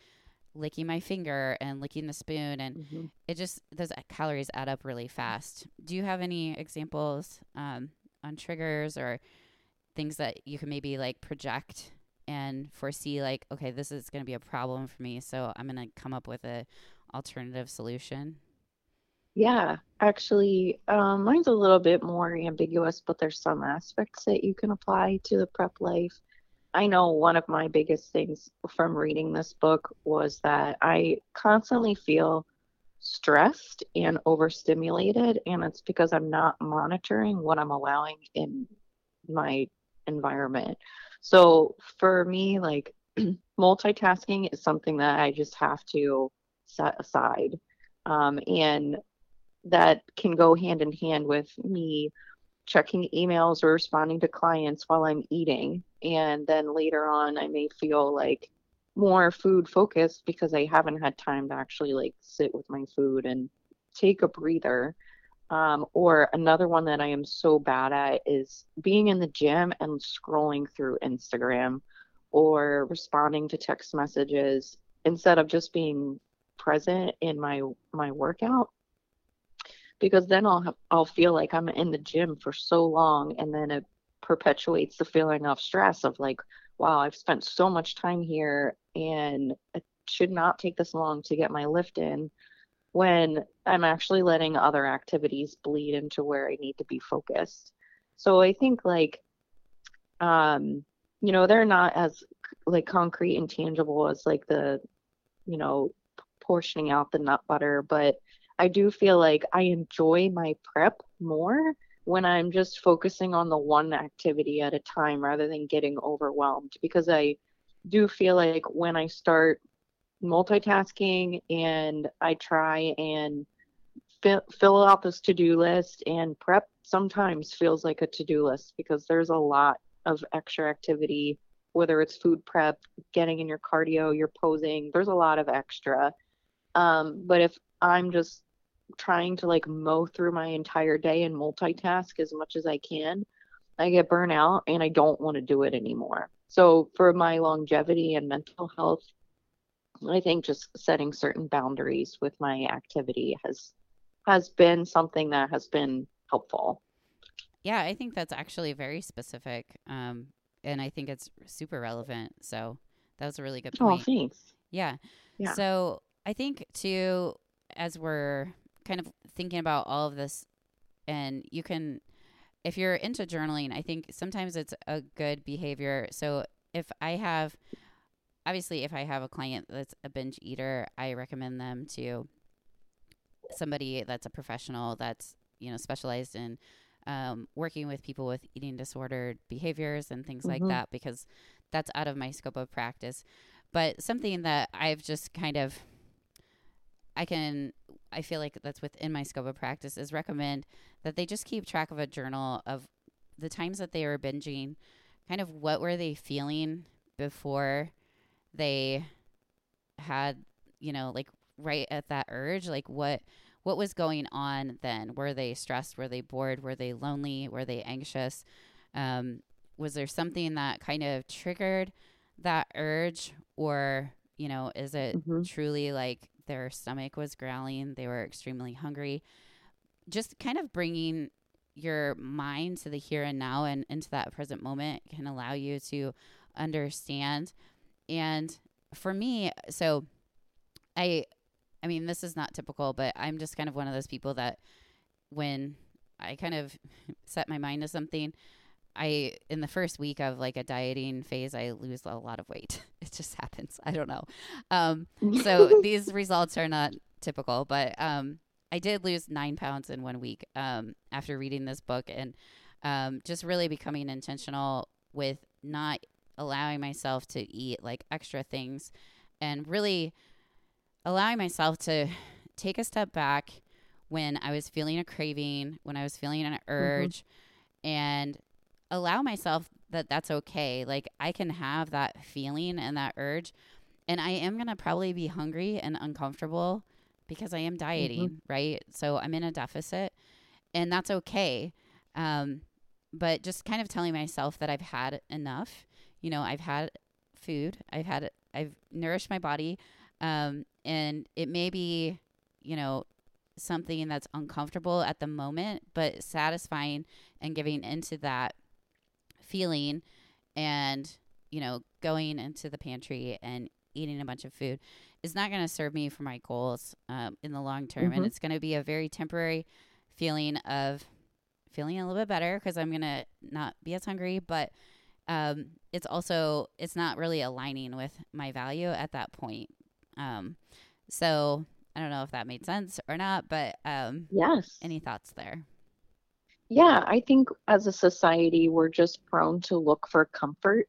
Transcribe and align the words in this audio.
licking 0.54 0.86
my 0.86 1.00
finger 1.00 1.56
and 1.60 1.80
licking 1.80 2.06
the 2.06 2.12
spoon 2.12 2.60
and 2.60 2.76
mm-hmm. 2.76 3.04
it 3.28 3.36
just 3.36 3.60
those 3.70 3.92
calories 4.08 4.50
add 4.54 4.68
up 4.68 4.84
really 4.84 5.08
fast. 5.08 5.66
Do 5.84 5.94
you 5.94 6.02
have 6.02 6.20
any 6.20 6.58
examples 6.58 7.40
um, 7.56 7.90
on 8.24 8.36
triggers 8.36 8.96
or 8.96 9.20
things 9.96 10.16
that 10.16 10.46
you 10.46 10.58
can 10.58 10.68
maybe 10.68 10.98
like 10.98 11.20
project 11.20 11.92
and 12.28 12.68
foresee 12.72 13.20
like 13.22 13.44
okay 13.50 13.72
this 13.72 13.90
is 13.90 14.08
going 14.08 14.22
to 14.22 14.26
be 14.26 14.34
a 14.34 14.38
problem 14.38 14.86
for 14.86 15.02
me 15.02 15.18
so 15.18 15.52
I'm 15.56 15.66
going 15.66 15.88
to 15.88 16.00
come 16.00 16.14
up 16.14 16.28
with 16.28 16.44
a 16.44 16.64
alternative 17.14 17.70
solution? 17.70 18.36
Yeah, 19.34 19.76
actually, 20.00 20.80
um, 20.88 21.24
mine's 21.24 21.46
a 21.46 21.52
little 21.52 21.78
bit 21.78 22.02
more 22.02 22.36
ambiguous, 22.36 23.00
but 23.06 23.18
there's 23.18 23.40
some 23.40 23.62
aspects 23.62 24.24
that 24.24 24.44
you 24.44 24.54
can 24.54 24.70
apply 24.70 25.20
to 25.24 25.38
the 25.38 25.46
prep 25.46 25.72
life. 25.80 26.12
I 26.74 26.86
know 26.86 27.12
one 27.12 27.36
of 27.36 27.48
my 27.48 27.68
biggest 27.68 28.12
things 28.12 28.50
from 28.68 28.96
reading 28.96 29.32
this 29.32 29.54
book 29.54 29.94
was 30.04 30.40
that 30.44 30.76
I 30.82 31.18
constantly 31.34 31.94
feel 31.94 32.46
stressed 33.00 33.84
and 33.94 34.18
overstimulated, 34.26 35.40
and 35.46 35.64
it's 35.64 35.80
because 35.80 36.12
I'm 36.12 36.30
not 36.30 36.56
monitoring 36.60 37.38
what 37.38 37.58
I'm 37.58 37.70
allowing 37.70 38.16
in 38.34 38.66
my 39.28 39.68
environment. 40.06 40.76
So 41.20 41.76
for 41.98 42.24
me, 42.24 42.58
like 42.60 42.94
multitasking 43.58 44.52
is 44.52 44.62
something 44.62 44.98
that 44.98 45.20
I 45.20 45.32
just 45.32 45.54
have 45.56 45.84
to 45.86 46.30
set 46.66 46.96
aside. 47.00 47.58
Um, 48.06 48.38
and 48.46 48.96
that 49.64 50.02
can 50.16 50.32
go 50.32 50.54
hand 50.54 50.82
in 50.82 50.92
hand 50.92 51.26
with 51.26 51.50
me 51.62 52.10
checking 52.66 53.08
emails 53.14 53.62
or 53.62 53.72
responding 53.72 54.20
to 54.20 54.28
clients 54.28 54.84
while 54.86 55.04
I'm 55.04 55.24
eating. 55.30 55.82
And 56.02 56.46
then 56.46 56.74
later 56.74 57.06
on, 57.06 57.36
I 57.36 57.48
may 57.48 57.68
feel 57.80 58.14
like 58.14 58.48
more 58.96 59.30
food 59.30 59.68
focused 59.68 60.22
because 60.26 60.54
I 60.54 60.66
haven't 60.66 61.02
had 61.02 61.18
time 61.18 61.48
to 61.48 61.54
actually 61.54 61.92
like 61.92 62.14
sit 62.20 62.54
with 62.54 62.68
my 62.68 62.84
food 62.94 63.26
and 63.26 63.50
take 63.94 64.22
a 64.22 64.28
breather. 64.28 64.94
Um, 65.50 65.86
or 65.94 66.28
another 66.32 66.68
one 66.68 66.84
that 66.84 67.00
I 67.00 67.08
am 67.08 67.24
so 67.24 67.58
bad 67.58 67.92
at 67.92 68.22
is 68.24 68.66
being 68.80 69.08
in 69.08 69.18
the 69.18 69.26
gym 69.26 69.74
and 69.80 70.00
scrolling 70.00 70.66
through 70.76 70.98
Instagram 71.02 71.80
or 72.30 72.86
responding 72.88 73.48
to 73.48 73.56
text 73.56 73.92
messages 73.92 74.76
instead 75.04 75.38
of 75.38 75.48
just 75.48 75.72
being 75.72 76.20
present 76.56 77.16
in 77.20 77.40
my 77.40 77.62
my 77.92 78.12
workout 78.12 78.68
because 80.00 80.26
then 80.26 80.46
I'll 80.46 80.62
have, 80.62 80.74
I'll 80.90 81.04
feel 81.04 81.32
like 81.32 81.54
I'm 81.54 81.68
in 81.68 81.90
the 81.90 81.98
gym 81.98 82.36
for 82.36 82.52
so 82.52 82.84
long 82.86 83.34
and 83.38 83.54
then 83.54 83.70
it 83.70 83.84
perpetuates 84.22 84.96
the 84.96 85.04
feeling 85.04 85.46
of 85.46 85.60
stress 85.60 86.04
of 86.04 86.18
like 86.18 86.40
wow 86.78 86.98
I've 86.98 87.14
spent 87.14 87.44
so 87.44 87.70
much 87.70 87.94
time 87.94 88.22
here 88.22 88.74
and 88.94 89.54
it 89.74 89.84
should 90.08 90.30
not 90.30 90.58
take 90.58 90.76
this 90.76 90.94
long 90.94 91.22
to 91.24 91.36
get 91.36 91.50
my 91.50 91.66
lift 91.66 91.98
in 91.98 92.30
when 92.92 93.44
I'm 93.66 93.84
actually 93.84 94.22
letting 94.22 94.56
other 94.56 94.86
activities 94.86 95.56
bleed 95.62 95.94
into 95.94 96.24
where 96.24 96.48
I 96.48 96.56
need 96.58 96.76
to 96.78 96.84
be 96.86 96.98
focused. 96.98 97.72
So 98.16 98.40
I 98.40 98.52
think 98.52 98.84
like 98.84 99.20
um 100.20 100.84
you 101.20 101.32
know 101.32 101.46
they're 101.46 101.64
not 101.64 101.94
as 101.96 102.22
like 102.66 102.86
concrete 102.86 103.36
and 103.36 103.48
tangible 103.48 104.08
as 104.08 104.22
like 104.26 104.46
the 104.46 104.80
you 105.46 105.58
know 105.58 105.92
portioning 106.42 106.90
out 106.90 107.12
the 107.12 107.18
nut 107.18 107.42
butter, 107.46 107.82
but 107.82 108.16
I 108.60 108.68
do 108.68 108.90
feel 108.90 109.18
like 109.18 109.42
I 109.54 109.62
enjoy 109.62 110.28
my 110.28 110.54
prep 110.62 111.00
more 111.18 111.72
when 112.04 112.26
I'm 112.26 112.52
just 112.52 112.80
focusing 112.80 113.34
on 113.34 113.48
the 113.48 113.56
one 113.56 113.94
activity 113.94 114.60
at 114.60 114.74
a 114.74 114.80
time 114.80 115.24
rather 115.24 115.48
than 115.48 115.66
getting 115.66 115.96
overwhelmed 115.98 116.74
because 116.82 117.08
I 117.08 117.36
do 117.88 118.06
feel 118.06 118.36
like 118.36 118.64
when 118.68 118.96
I 118.96 119.06
start 119.06 119.62
multitasking 120.22 121.40
and 121.48 122.06
I 122.20 122.34
try 122.34 122.94
and 122.98 123.46
fill, 124.22 124.84
out 124.84 125.00
this 125.00 125.22
to-do 125.22 125.58
list 125.58 126.02
and 126.06 126.38
prep 126.38 126.68
sometimes 126.82 127.54
feels 127.54 127.82
like 127.82 128.02
a 128.02 128.06
to-do 128.06 128.46
list 128.46 128.74
because 128.76 129.06
there's 129.06 129.30
a 129.30 129.36
lot 129.36 129.78
of 130.04 130.22
extra 130.34 130.68
activity 130.68 131.38
whether 131.72 132.02
it's 132.02 132.16
food 132.16 132.44
prep, 132.44 132.78
getting 133.14 133.38
in 133.38 133.48
your 133.48 133.60
cardio, 133.60 134.14
your 134.14 134.30
posing, 134.38 134.90
there's 134.92 135.08
a 135.08 135.14
lot 135.14 135.38
of 135.38 135.48
extra. 135.48 136.12
Um, 136.74 137.22
but 137.26 137.40
if 137.40 137.56
I'm 137.80 138.10
just 138.10 138.42
trying 138.98 139.36
to 139.38 139.46
like 139.46 139.66
mow 139.66 140.06
through 140.06 140.32
my 140.32 140.46
entire 140.46 140.98
day 140.98 141.22
and 141.22 141.34
multitask 141.34 142.18
as 142.18 142.32
much 142.32 142.56
as 142.56 142.66
I 142.66 142.78
can, 142.78 143.24
I 143.78 143.90
get 143.90 144.08
burnout 144.08 144.62
and 144.66 144.82
I 144.82 144.88
don't 144.88 145.20
want 145.20 145.36
to 145.36 145.40
do 145.40 145.62
it 145.62 145.74
anymore. 145.74 146.30
So 146.48 146.90
for 146.96 147.12
my 147.12 147.38
longevity 147.38 148.14
and 148.14 148.28
mental 148.28 148.70
health, 148.76 149.02
I 150.08 150.20
think 150.20 150.44
just 150.44 150.68
setting 150.76 151.12
certain 151.12 151.46
boundaries 151.46 152.18
with 152.20 152.34
my 152.40 152.64
activity 152.64 153.36
has 153.44 153.72
has 154.26 154.50
been 154.50 154.84
something 154.84 155.30
that 155.30 155.50
has 155.50 155.68
been 155.68 156.06
helpful. 156.28 156.82
Yeah, 157.62 157.80
I 157.80 157.94
think 157.94 158.14
that's 158.14 158.32
actually 158.32 158.72
very 158.72 159.00
specific. 159.00 159.66
Um, 159.86 160.26
and 160.62 160.80
I 160.80 160.90
think 160.90 161.08
it's 161.08 161.30
super 161.46 161.80
relevant. 161.80 162.32
So 162.42 162.78
that 163.18 163.26
was 163.26 163.38
a 163.38 163.42
really 163.42 163.60
good 163.60 163.78
point. 163.78 164.00
Oh, 164.00 164.04
thanks. 164.04 164.54
Yeah. 164.70 164.96
yeah. 165.38 165.54
So 165.54 166.02
I 166.26 166.32
think 166.32 166.64
too, 166.74 167.34
as 167.76 167.98
we're 167.98 168.52
kind 168.84 169.00
of 169.00 169.08
thinking 169.34 169.58
about 169.58 169.86
all 169.86 170.06
of 170.06 170.16
this, 170.16 170.44
and 171.06 171.44
you 171.50 171.62
can, 171.62 172.00
if 172.64 172.76
you're 172.78 172.94
into 172.94 173.26
journaling, 173.26 173.72
I 173.72 173.82
think 173.82 174.06
sometimes 174.10 174.56
it's 174.56 174.74
a 174.86 175.02
good 175.16 175.44
behavior. 175.44 176.08
So 176.12 176.44
if 176.72 176.90
I 177.00 177.12
have, 177.12 177.56
obviously, 178.46 178.84
if 178.84 178.92
I 178.92 179.04
have 179.04 179.22
a 179.22 179.28
client 179.28 179.66
that's 179.68 179.94
a 180.04 180.08
binge 180.08 180.38
eater, 180.42 180.86
I 180.96 181.14
recommend 181.14 181.60
them 181.60 181.86
to 181.94 182.28
somebody 183.50 184.04
that's 184.06 184.26
a 184.26 184.30
professional 184.30 184.94
that's 184.94 185.34
you 185.58 185.70
know 185.70 185.76
specialized 185.76 186.36
in 186.36 186.56
um, 187.06 187.48
working 187.54 187.88
with 187.88 188.02
people 188.02 188.26
with 188.26 188.46
eating 188.54 188.76
disordered 188.76 189.38
behaviors 189.48 190.10
and 190.10 190.24
things 190.24 190.44
mm-hmm. 190.44 190.62
like 190.62 190.68
that 190.68 190.90
because 190.90 191.26
that's 191.72 191.90
out 191.94 192.08
of 192.08 192.16
my 192.16 192.30
scope 192.30 192.56
of 192.56 192.70
practice. 192.70 193.24
But 193.72 194.02
something 194.02 194.42
that 194.42 194.68
I've 194.74 195.02
just 195.02 195.32
kind 195.32 195.56
of, 195.56 195.78
I 197.16 197.24
can, 197.24 197.72
I 198.12 198.22
feel 198.22 198.40
like 198.40 198.58
that's 198.62 198.82
within 198.82 199.12
my 199.12 199.22
scope 199.22 199.46
of 199.46 199.56
practice 199.56 199.96
is 199.96 200.12
recommend 200.12 200.66
that 201.04 201.16
they 201.16 201.26
just 201.26 201.44
keep 201.44 201.66
track 201.66 201.90
of 201.90 201.98
a 201.98 202.06
journal 202.06 202.62
of 202.66 202.86
the 203.38 203.48
times 203.48 203.78
that 203.78 203.92
they 203.92 204.06
were 204.06 204.18
binging, 204.18 204.76
kind 205.28 205.40
of 205.40 205.50
what 205.50 205.80
were 205.80 205.96
they 205.96 206.14
feeling 206.14 206.84
before 207.16 207.90
they 208.52 209.04
had, 209.98 210.44
you 210.78 210.92
know, 210.92 211.12
like 211.14 211.28
right 211.56 211.86
at 211.90 212.08
that 212.08 212.26
urge, 212.28 212.68
like 212.68 212.88
what 212.88 213.22
what 213.62 213.76
was 213.76 213.92
going 213.92 214.26
on 214.32 214.78
then? 214.80 215.14
Were 215.14 215.34
they 215.34 215.52
stressed? 215.52 215.98
Were 215.98 216.08
they 216.08 216.22
bored? 216.22 216.62
Were 216.62 216.74
they 216.74 216.94
lonely? 216.94 217.46
Were 217.46 217.66
they 217.66 217.82
anxious? 217.82 218.42
Um, 218.94 219.40
was 219.76 219.92
there 219.94 220.06
something 220.06 220.54
that 220.54 220.80
kind 220.80 221.02
of 221.02 221.26
triggered 221.26 221.92
that 222.38 222.68
urge? 222.74 223.34
Or, 223.56 224.14
you 224.38 224.48
know, 224.48 224.72
is 224.74 224.94
it 224.94 225.18
mm-hmm. 225.18 225.42
truly 225.42 225.92
like 225.92 226.29
their 226.50 226.68
stomach 226.68 227.16
was 227.16 227.36
growling? 227.36 227.94
They 227.94 228.08
were 228.08 228.24
extremely 228.24 228.72
hungry? 228.72 229.22
Just 230.08 230.36
kind 230.40 230.58
of 230.58 230.72
bringing 230.72 231.30
your 231.76 232.16
mind 232.16 232.78
to 232.78 232.90
the 232.90 232.98
here 232.98 233.22
and 233.22 233.38
now 233.38 233.64
and 233.66 233.86
into 233.88 234.10
that 234.10 234.32
present 234.32 234.60
moment 234.60 235.02
can 235.08 235.28
allow 235.28 235.52
you 235.52 235.78
to 235.78 236.12
understand. 236.56 237.52
And 238.08 238.58
for 238.94 239.14
me, 239.14 239.52
so 239.68 240.06
I 240.96 241.26
I 241.84 241.86
mean, 241.86 242.06
this 242.06 242.24
is 242.24 242.34
not 242.34 242.52
typical, 242.52 242.94
but 242.94 243.12
I'm 243.14 243.38
just 243.38 243.56
kind 243.56 243.68
of 243.68 243.76
one 243.76 243.86
of 243.86 243.94
those 243.94 244.08
people 244.08 244.34
that 244.34 244.58
when 245.30 245.76
I 246.18 246.34
kind 246.34 246.54
of 246.54 246.76
set 247.26 247.48
my 247.48 247.58
mind 247.58 247.82
to 247.82 247.88
something, 247.88 248.34
I 248.96 249.36
in 249.48 249.60
the 249.60 249.68
first 249.68 249.98
week 249.98 250.20
of 250.20 250.38
like 250.38 250.56
a 250.56 250.64
dieting 250.64 251.22
phase, 251.22 251.54
I 251.54 251.70
lose 251.72 252.02
a 252.04 252.16
lot 252.16 252.40
of 252.40 252.48
weight. 252.48 252.84
It 253.02 253.12
just 253.12 253.34
happens. 253.40 253.80
I 253.82 253.92
don't 253.92 254.08
know. 254.10 254.24
Um, 254.70 255.06
so 255.42 255.80
these 255.82 256.12
results 256.12 256.58
are 256.58 256.68
not 256.68 256.92
typical, 257.22 257.64
but 257.64 257.94
um, 257.96 258.40
I 258.70 258.78
did 258.78 259.04
lose 259.04 259.26
nine 259.26 259.56
pounds 259.56 259.88
in 259.88 260.02
one 260.02 260.20
week 260.20 260.44
um, 260.54 260.94
after 261.10 261.38
reading 261.38 261.64
this 261.64 261.80
book 261.80 262.10
and 262.14 262.34
um, 262.82 263.22
just 263.24 263.42
really 263.42 263.68
becoming 263.68 264.10
intentional 264.10 264.88
with 265.14 265.38
not 265.62 266.00
allowing 266.36 266.78
myself 266.78 267.26
to 267.28 267.40
eat 267.40 267.82
like 267.82 268.04
extra 268.10 268.42
things 268.42 268.92
and 269.40 269.66
really 269.66 270.12
allowing 271.04 271.38
myself 271.38 271.78
to 271.78 272.06
take 272.56 272.78
a 272.78 272.84
step 272.84 273.12
back 273.12 273.50
when 274.08 274.38
I 274.42 274.50
was 274.50 274.68
feeling 274.68 274.98
a 274.98 275.04
craving, 275.04 275.78
when 275.84 275.96
I 275.96 276.02
was 276.02 276.16
feeling 276.16 276.44
an 276.44 276.52
mm-hmm. 276.52 276.72
urge, 276.72 277.18
mm-hmm. 277.18 277.88
and 277.88 278.38
allow 278.90 279.22
myself 279.22 279.68
that 279.90 280.08
that's 280.08 280.30
okay. 280.30 280.84
Like 280.84 281.08
I 281.18 281.32
can 281.32 281.50
have 281.50 281.90
that 281.90 282.24
feeling 282.24 282.78
and 282.78 282.96
that 282.96 283.14
urge, 283.16 283.52
and 284.08 284.20
I 284.20 284.30
am 284.30 284.54
going 284.56 284.68
to 284.68 284.76
probably 284.76 285.12
be 285.12 285.28
hungry 285.28 285.78
and 285.78 285.96
uncomfortable 286.00 286.84
because 287.26 287.54
I 287.54 287.58
am 287.58 287.76
dieting, 287.76 288.28
mm-hmm. 288.28 288.52
right? 288.52 288.84
So 288.90 289.18
I'm 289.18 289.34
in 289.34 289.44
a 289.44 289.52
deficit, 289.52 290.12
and 290.74 290.92
that's 290.92 291.10
okay. 291.10 291.72
Um, 292.14 292.62
but 293.12 293.42
just 293.42 293.64
kind 293.64 293.80
of 293.80 293.88
telling 293.88 294.12
myself 294.12 294.58
that 294.58 294.70
I've 294.70 294.80
had 294.80 295.20
enough. 295.30 295.86
You 296.20 296.30
know, 296.30 296.42
I've 296.42 296.60
had 296.60 296.90
food, 297.34 297.78
I've 297.92 298.06
had, 298.06 298.30
I've 298.54 298.74
nourished 298.92 299.30
my 299.30 299.38
body. 299.38 299.78
Um, 300.20 300.64
and 300.84 301.26
it 301.34 301.48
may 301.48 301.70
be, 301.70 302.20
you 302.62 302.76
know, 302.76 303.04
something 303.56 304.06
that's 304.08 304.28
uncomfortable 304.34 305.02
at 305.02 305.20
the 305.20 305.26
moment, 305.26 305.82
but 305.94 306.22
satisfying 306.22 307.04
and 307.40 307.54
giving 307.54 307.82
into 307.82 308.16
that 308.18 308.54
feeling 309.50 310.02
and, 310.56 311.10
you 311.50 311.60
know, 311.60 311.80
going 312.00 312.38
into 312.38 312.70
the 312.70 312.78
pantry 312.78 313.38
and 313.42 313.68
eating 313.94 314.20
a 314.20 314.24
bunch 314.24 314.44
of 314.44 314.52
food 314.54 314.78
is 315.22 315.34
not 315.34 315.50
going 315.50 315.62
to 315.62 315.68
serve 315.68 315.92
me 315.92 316.08
for 316.08 316.22
my 316.22 316.40
goals 316.46 316.94
um, 317.08 317.36
in 317.42 317.52
the 317.52 317.60
long 317.60 317.86
term. 317.86 318.04
Mm-hmm. 318.04 318.12
And 318.14 318.26
it's 318.26 318.38
going 318.38 318.52
to 318.52 318.60
be 318.60 318.74
a 318.74 318.82
very 318.82 319.08
temporary 319.08 319.66
feeling 320.16 320.56
of 320.58 321.04
feeling 321.72 322.00
a 322.00 322.06
little 322.06 322.20
bit 322.22 322.28
better 322.28 322.58
because 322.58 322.78
I'm 322.78 322.90
going 322.90 323.02
to 323.02 323.24
not 323.42 323.74
be 323.82 323.94
as 323.94 324.04
hungry, 324.04 324.38
but 324.38 324.70
um, 325.28 325.66
it's 325.92 326.06
also, 326.06 326.66
it's 326.78 326.96
not 326.96 327.18
really 327.18 327.42
aligning 327.42 327.94
with 327.94 328.12
my 328.32 328.50
value 328.50 328.88
at 328.88 329.12
that 329.12 329.32
point 329.32 329.70
um, 330.20 330.56
so 331.08 331.64
I 331.96 332.00
don't 332.00 332.10
know 332.10 332.22
if 332.22 332.30
that 332.32 332.46
made 332.46 332.64
sense 332.64 333.00
or 333.08 333.16
not, 333.16 333.48
but 333.48 333.76
um, 333.84 334.26
yes. 334.30 334.78
Any 334.82 335.00
thoughts 335.00 335.32
there? 335.32 335.64
Yeah, 336.70 337.02
I 337.04 337.20
think 337.26 337.48
as 337.66 337.88
a 337.88 337.92
society, 337.92 338.68
we're 338.68 338.88
just 338.88 339.26
prone 339.26 339.60
to 339.62 339.76
look 339.76 340.06
for 340.08 340.26
comfort. 340.26 340.86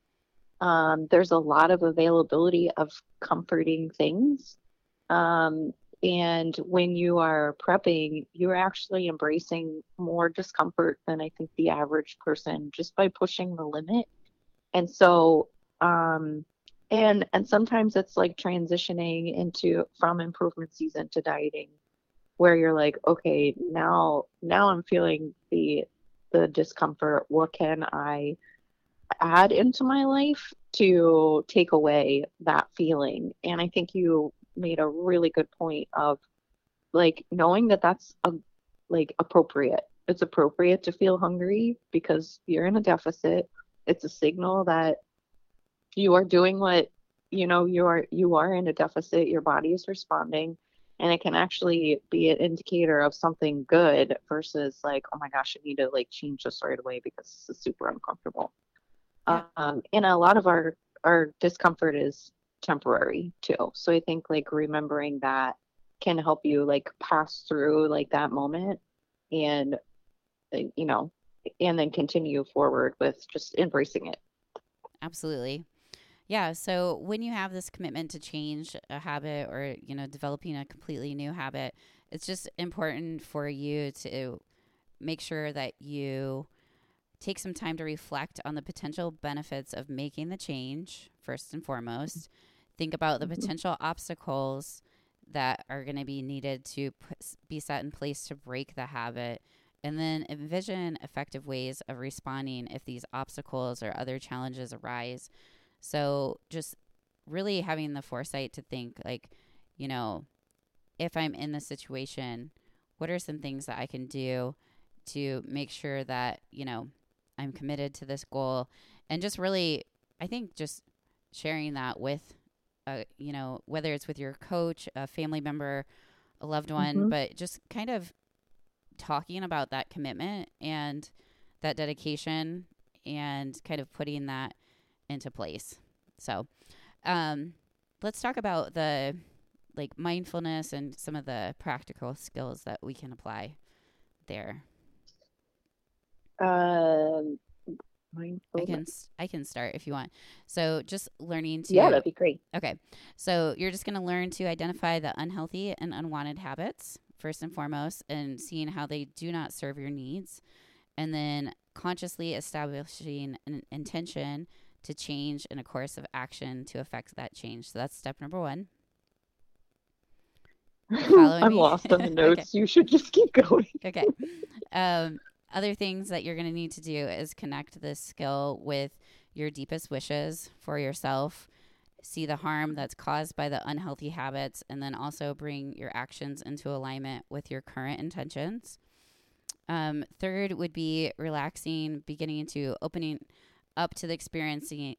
Um, 0.61 1.07
there's 1.09 1.31
a 1.31 1.39
lot 1.39 1.71
of 1.71 1.81
availability 1.81 2.69
of 2.77 2.91
comforting 3.19 3.89
things. 3.89 4.57
Um, 5.09 5.73
and 6.03 6.55
when 6.57 6.95
you 6.95 7.17
are 7.17 7.55
prepping, 7.59 8.27
you're 8.33 8.55
actually 8.55 9.07
embracing 9.07 9.81
more 9.97 10.29
discomfort 10.29 10.99
than 11.07 11.19
I 11.19 11.31
think 11.35 11.49
the 11.57 11.69
average 11.69 12.15
person 12.23 12.69
just 12.71 12.95
by 12.95 13.07
pushing 13.07 13.55
the 13.55 13.65
limit. 13.65 14.05
And 14.75 14.87
so, 14.87 15.47
um, 15.81 16.45
and 16.91 17.25
and 17.33 17.47
sometimes 17.47 17.95
it's 17.95 18.17
like 18.17 18.37
transitioning 18.37 19.35
into 19.35 19.85
from 19.97 20.21
improvement 20.21 20.75
season 20.75 21.09
to 21.13 21.21
dieting 21.21 21.69
where 22.37 22.55
you're 22.55 22.73
like 22.73 22.97
okay 23.07 23.55
now 23.57 24.25
now 24.41 24.69
i'm 24.69 24.83
feeling 24.83 25.33
the 25.61 26.39
the 26.39 26.47
discomfort 26.47 27.25
what 27.27 27.51
can 27.53 27.83
i 27.91 28.35
add 29.19 29.51
into 29.51 29.83
my 29.83 30.05
life 30.05 30.53
to 30.73 31.43
take 31.47 31.73
away 31.73 32.23
that 32.41 32.67
feeling? 32.75 33.33
And 33.43 33.59
i 33.61 33.67
think 33.67 33.93
you 33.93 34.33
made 34.55 34.79
a 34.79 34.87
really 34.87 35.29
good 35.29 35.49
point 35.51 35.87
of 35.93 36.19
like 36.93 37.25
knowing 37.31 37.69
that 37.69 37.81
that's 37.81 38.13
a 38.23 38.33
like 38.89 39.13
appropriate. 39.19 39.83
It's 40.07 40.21
appropriate 40.21 40.83
to 40.83 40.91
feel 40.91 41.17
hungry 41.17 41.77
because 41.91 42.41
you're 42.45 42.65
in 42.65 42.75
a 42.75 42.81
deficit. 42.81 43.49
It's 43.87 44.03
a 44.03 44.09
signal 44.09 44.65
that 44.65 44.97
you 45.95 46.15
are 46.15 46.25
doing 46.25 46.59
what 46.59 46.89
you 47.29 47.47
know 47.47 47.65
you 47.65 47.85
are 47.85 48.05
you 48.11 48.35
are 48.35 48.53
in 48.53 48.67
a 48.67 48.73
deficit. 48.73 49.29
Your 49.29 49.41
body 49.41 49.69
is 49.73 49.87
responding 49.87 50.57
and 51.01 51.11
it 51.11 51.19
can 51.19 51.33
actually 51.35 51.99
be 52.11 52.29
an 52.29 52.37
indicator 52.37 53.01
of 53.01 53.13
something 53.13 53.65
good 53.67 54.15
versus 54.29 54.79
like 54.83 55.03
oh 55.13 55.17
my 55.19 55.27
gosh 55.29 55.57
i 55.59 55.61
need 55.65 55.75
to 55.75 55.89
like 55.89 56.07
change 56.11 56.43
this 56.43 56.61
right 56.63 56.79
away 56.79 57.01
because 57.03 57.43
this 57.47 57.57
is 57.57 57.61
super 57.61 57.89
uncomfortable. 57.89 58.53
Yeah. 59.27 59.41
um, 59.57 59.81
and 59.91 60.05
a 60.05 60.15
lot 60.15 60.37
of 60.37 60.47
our 60.47 60.75
our 61.03 61.33
discomfort 61.39 61.95
is 61.95 62.31
temporary 62.61 63.33
too. 63.41 63.71
So 63.73 63.91
i 63.91 63.99
think 63.99 64.29
like 64.29 64.51
remembering 64.51 65.19
that 65.21 65.55
can 65.99 66.17
help 66.17 66.41
you 66.43 66.63
like 66.63 66.89
pass 66.99 67.43
through 67.47 67.87
like 67.87 68.09
that 68.11 68.31
moment 68.31 68.79
and 69.31 69.75
uh, 70.55 70.59
you 70.75 70.85
know 70.85 71.11
and 71.59 71.77
then 71.77 71.89
continue 71.89 72.45
forward 72.53 72.93
with 72.99 73.25
just 73.33 73.55
embracing 73.57 74.05
it. 74.05 74.17
Absolutely 75.01 75.65
yeah. 76.31 76.53
So 76.53 76.95
when 76.95 77.21
you 77.21 77.33
have 77.33 77.51
this 77.51 77.69
commitment 77.69 78.09
to 78.11 78.19
change 78.19 78.77
a 78.89 78.99
habit 78.99 79.49
or, 79.49 79.75
you 79.85 79.93
know, 79.93 80.07
developing 80.07 80.55
a 80.55 80.63
completely 80.63 81.13
new 81.13 81.33
habit, 81.33 81.75
it's 82.09 82.25
just 82.25 82.49
important 82.57 83.21
for 83.21 83.49
you 83.49 83.91
to 84.03 84.39
make 85.01 85.19
sure 85.19 85.51
that 85.51 85.73
you 85.81 86.47
take 87.19 87.37
some 87.37 87.53
time 87.53 87.75
to 87.75 87.83
reflect 87.83 88.39
on 88.45 88.55
the 88.55 88.61
potential 88.61 89.11
benefits 89.11 89.73
of 89.73 89.89
making 89.89 90.29
the 90.29 90.37
change 90.37 91.09
first 91.21 91.53
and 91.53 91.65
foremost. 91.65 92.29
Think 92.77 92.93
about 92.93 93.19
the 93.19 93.25
mm-hmm. 93.25 93.35
potential 93.35 93.75
obstacles 93.81 94.81
that 95.33 95.65
are 95.69 95.83
going 95.83 95.97
to 95.97 96.05
be 96.05 96.21
needed 96.21 96.63
to 96.63 96.91
put, 96.91 97.17
be 97.49 97.59
set 97.59 97.83
in 97.83 97.91
place 97.91 98.23
to 98.29 98.37
break 98.37 98.75
the 98.75 98.85
habit 98.85 99.41
and 99.83 99.99
then 99.99 100.25
envision 100.29 100.97
effective 101.01 101.45
ways 101.45 101.81
of 101.89 101.99
responding 101.99 102.67
if 102.67 102.85
these 102.85 103.03
obstacles 103.11 103.83
or 103.83 103.93
other 103.97 104.17
challenges 104.17 104.73
arise. 104.73 105.29
So 105.81 106.39
just 106.49 106.75
really 107.27 107.61
having 107.61 107.93
the 107.93 108.01
foresight 108.01 108.53
to 108.53 108.61
think 108.61 108.97
like, 109.03 109.29
you 109.75 109.87
know, 109.87 110.25
if 110.97 111.17
I'm 111.17 111.33
in 111.33 111.51
this 111.51 111.67
situation, 111.67 112.51
what 112.97 113.09
are 113.09 113.19
some 113.19 113.39
things 113.39 113.65
that 113.65 113.79
I 113.79 113.87
can 113.87 114.05
do 114.05 114.55
to 115.07 115.43
make 115.47 115.71
sure 115.71 116.03
that, 116.03 116.41
you 116.51 116.63
know, 116.63 116.89
I'm 117.37 117.51
committed 117.51 117.93
to 117.95 118.05
this 118.05 118.23
goal 118.23 118.69
and 119.09 119.21
just 119.21 119.39
really 119.39 119.83
I 120.19 120.27
think 120.27 120.55
just 120.55 120.83
sharing 121.33 121.73
that 121.73 121.99
with 121.99 122.35
uh, 122.87 123.03
you 123.17 123.31
know, 123.31 123.59
whether 123.65 123.93
it's 123.93 124.07
with 124.07 124.19
your 124.19 124.33
coach, 124.33 124.89
a 124.95 125.07
family 125.07 125.39
member, 125.39 125.85
a 126.39 126.45
loved 126.45 126.71
one, 126.71 126.95
mm-hmm. 126.95 127.09
but 127.09 127.35
just 127.35 127.59
kind 127.69 127.89
of 127.89 128.11
talking 128.97 129.43
about 129.43 129.69
that 129.69 129.89
commitment 129.89 130.49
and 130.59 131.09
that 131.61 131.77
dedication 131.77 132.65
and 133.05 133.59
kind 133.63 133.79
of 133.79 133.91
putting 133.93 134.25
that 134.27 134.53
into 135.11 135.29
place. 135.29 135.75
So, 136.17 136.47
um, 137.05 137.53
let's 138.01 138.21
talk 138.21 138.37
about 138.37 138.73
the 138.73 139.15
like 139.75 139.97
mindfulness 139.97 140.73
and 140.73 140.97
some 140.97 141.15
of 141.15 141.25
the 141.25 141.55
practical 141.59 142.15
skills 142.15 142.63
that 142.63 142.79
we 142.81 142.93
can 142.93 143.13
apply 143.13 143.55
there. 144.27 144.63
Um, 146.39 147.39
I 148.17 148.65
can 148.65 148.85
I 149.19 149.27
can 149.27 149.45
start 149.45 149.75
if 149.75 149.87
you 149.87 149.93
want. 149.93 150.11
So 150.47 150.81
just 150.85 151.07
learning 151.19 151.63
to 151.63 151.73
Yeah, 151.73 151.89
that'd 151.89 152.03
be 152.03 152.11
great. 152.11 152.41
Okay. 152.55 152.75
So 153.15 153.55
you're 153.57 153.71
just 153.71 153.85
going 153.85 153.95
to 153.95 154.01
learn 154.01 154.29
to 154.31 154.45
identify 154.45 154.99
the 154.99 155.13
unhealthy 155.17 155.73
and 155.77 155.93
unwanted 155.93 156.39
habits 156.39 156.97
first 157.17 157.41
and 157.41 157.53
foremost 157.53 158.03
and 158.09 158.39
seeing 158.39 158.67
how 158.69 158.85
they 158.85 159.05
do 159.05 159.31
not 159.31 159.53
serve 159.53 159.77
your 159.77 159.89
needs 159.89 160.41
and 160.97 161.13
then 161.13 161.53
consciously 161.73 162.33
establishing 162.33 163.37
an 163.47 163.61
intention 163.71 164.47
to 164.83 164.93
change 164.93 165.45
in 165.51 165.59
a 165.59 165.63
course 165.63 165.97
of 165.97 166.05
action 166.13 166.65
to 166.65 166.79
affect 166.79 167.15
that 167.15 167.33
change. 167.33 167.71
So 167.71 167.79
that's 167.79 167.95
step 167.95 168.17
number 168.19 168.39
1. 168.39 168.67
I'm 170.91 171.49
me? 171.49 171.55
lost 171.55 171.91
on 171.91 172.01
the 172.01 172.09
notes. 172.09 172.41
okay. 172.41 172.59
You 172.59 172.67
should 172.67 172.87
just 172.87 173.11
keep 173.11 173.31
going. 173.33 173.67
okay. 173.85 174.05
Um, 174.71 175.19
other 175.53 175.73
things 175.75 176.09
that 176.09 176.23
you're 176.23 176.35
going 176.35 176.47
to 176.47 176.53
need 176.53 176.71
to 176.73 176.81
do 176.81 177.07
is 177.07 177.33
connect 177.33 177.81
this 177.81 177.99
skill 177.99 178.59
with 178.63 178.91
your 179.33 179.49
deepest 179.49 179.89
wishes 179.89 180.49
for 180.59 180.77
yourself 180.77 181.47
see 182.03 182.25
the 182.25 182.37
harm 182.37 182.75
that's 182.75 182.93
caused 182.93 183.35
by 183.35 183.49
the 183.49 183.67
unhealthy 183.67 184.09
habits, 184.09 184.63
and 184.69 184.81
then 184.81 184.95
also 184.95 185.33
bring 185.33 185.73
your 185.73 185.91
actions 185.93 186.41
into 186.41 186.69
alignment 186.69 187.25
with 187.29 187.51
your 187.51 187.61
current 187.61 187.99
intentions. 187.99 188.79
Um, 189.69 190.03
third 190.19 190.53
would 190.53 190.73
be 190.73 191.11
relaxing, 191.17 192.03
beginning 192.05 192.47
to 192.47 192.75
opening 192.81 193.19
up 193.77 193.93
to 193.95 194.07
the 194.07 194.13
experiencing, 194.13 194.95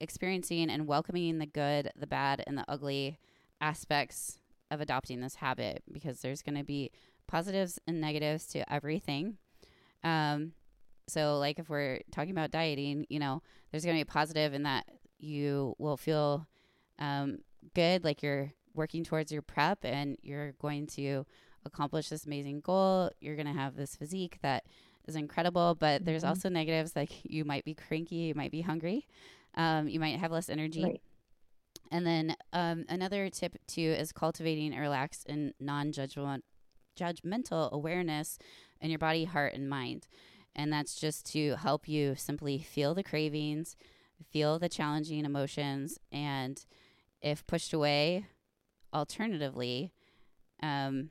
experiencing 0.00 0.70
and 0.70 0.86
welcoming 0.86 1.38
the 1.38 1.46
good, 1.46 1.90
the 1.96 2.06
bad, 2.06 2.42
and 2.46 2.56
the 2.56 2.64
ugly 2.68 3.18
aspects 3.60 4.38
of 4.70 4.80
adopting 4.80 5.20
this 5.20 5.36
habit 5.36 5.82
because 5.92 6.20
there's 6.20 6.42
going 6.42 6.56
to 6.56 6.64
be 6.64 6.90
positives 7.26 7.78
and 7.86 8.00
negatives 8.00 8.46
to 8.46 8.72
everything. 8.72 9.36
Um, 10.02 10.52
so, 11.08 11.38
like 11.38 11.58
if 11.58 11.68
we're 11.68 12.00
talking 12.10 12.32
about 12.32 12.50
dieting, 12.50 13.06
you 13.08 13.18
know, 13.18 13.42
there's 13.70 13.84
going 13.84 13.96
to 13.96 14.04
be 14.04 14.08
a 14.08 14.12
positive 14.12 14.54
in 14.54 14.64
that 14.64 14.86
you 15.18 15.74
will 15.78 15.96
feel 15.96 16.46
um, 16.98 17.38
good, 17.74 18.04
like 18.04 18.22
you're 18.22 18.52
working 18.74 19.04
towards 19.04 19.32
your 19.32 19.42
prep 19.42 19.84
and 19.84 20.16
you're 20.22 20.52
going 20.52 20.86
to 20.86 21.24
accomplish 21.64 22.08
this 22.08 22.26
amazing 22.26 22.60
goal. 22.60 23.10
You're 23.20 23.36
going 23.36 23.46
to 23.46 23.52
have 23.52 23.76
this 23.76 23.96
physique 23.96 24.38
that 24.42 24.64
is 25.06 25.16
incredible, 25.16 25.76
but 25.78 26.00
mm-hmm. 26.00 26.04
there's 26.04 26.24
also 26.24 26.48
negatives 26.48 26.96
like 26.96 27.10
you 27.24 27.44
might 27.44 27.64
be 27.64 27.74
cranky, 27.74 28.16
you 28.16 28.34
might 28.34 28.50
be 28.50 28.62
hungry, 28.62 29.06
um, 29.54 29.88
you 29.88 30.00
might 30.00 30.18
have 30.18 30.32
less 30.32 30.48
energy. 30.48 30.84
Right. 30.84 31.00
And 31.90 32.06
then 32.06 32.36
um, 32.52 32.84
another 32.88 33.30
tip 33.30 33.56
too 33.66 33.94
is 33.98 34.12
cultivating 34.12 34.74
a 34.74 34.80
relaxed 34.80 35.26
and 35.28 35.54
non 35.60 35.92
judgmental 35.92 37.70
awareness 37.70 38.38
in 38.80 38.90
your 38.90 38.98
body, 38.98 39.24
heart, 39.24 39.54
and 39.54 39.68
mind. 39.68 40.08
And 40.54 40.72
that's 40.72 40.96
just 40.96 41.30
to 41.32 41.56
help 41.56 41.86
you 41.86 42.14
simply 42.16 42.58
feel 42.58 42.94
the 42.94 43.02
cravings, 43.02 43.76
feel 44.30 44.58
the 44.58 44.68
challenging 44.68 45.24
emotions, 45.24 45.98
and 46.10 46.64
if 47.20 47.46
pushed 47.46 47.72
away, 47.72 48.26
alternatively, 48.92 49.92
um, 50.62 51.10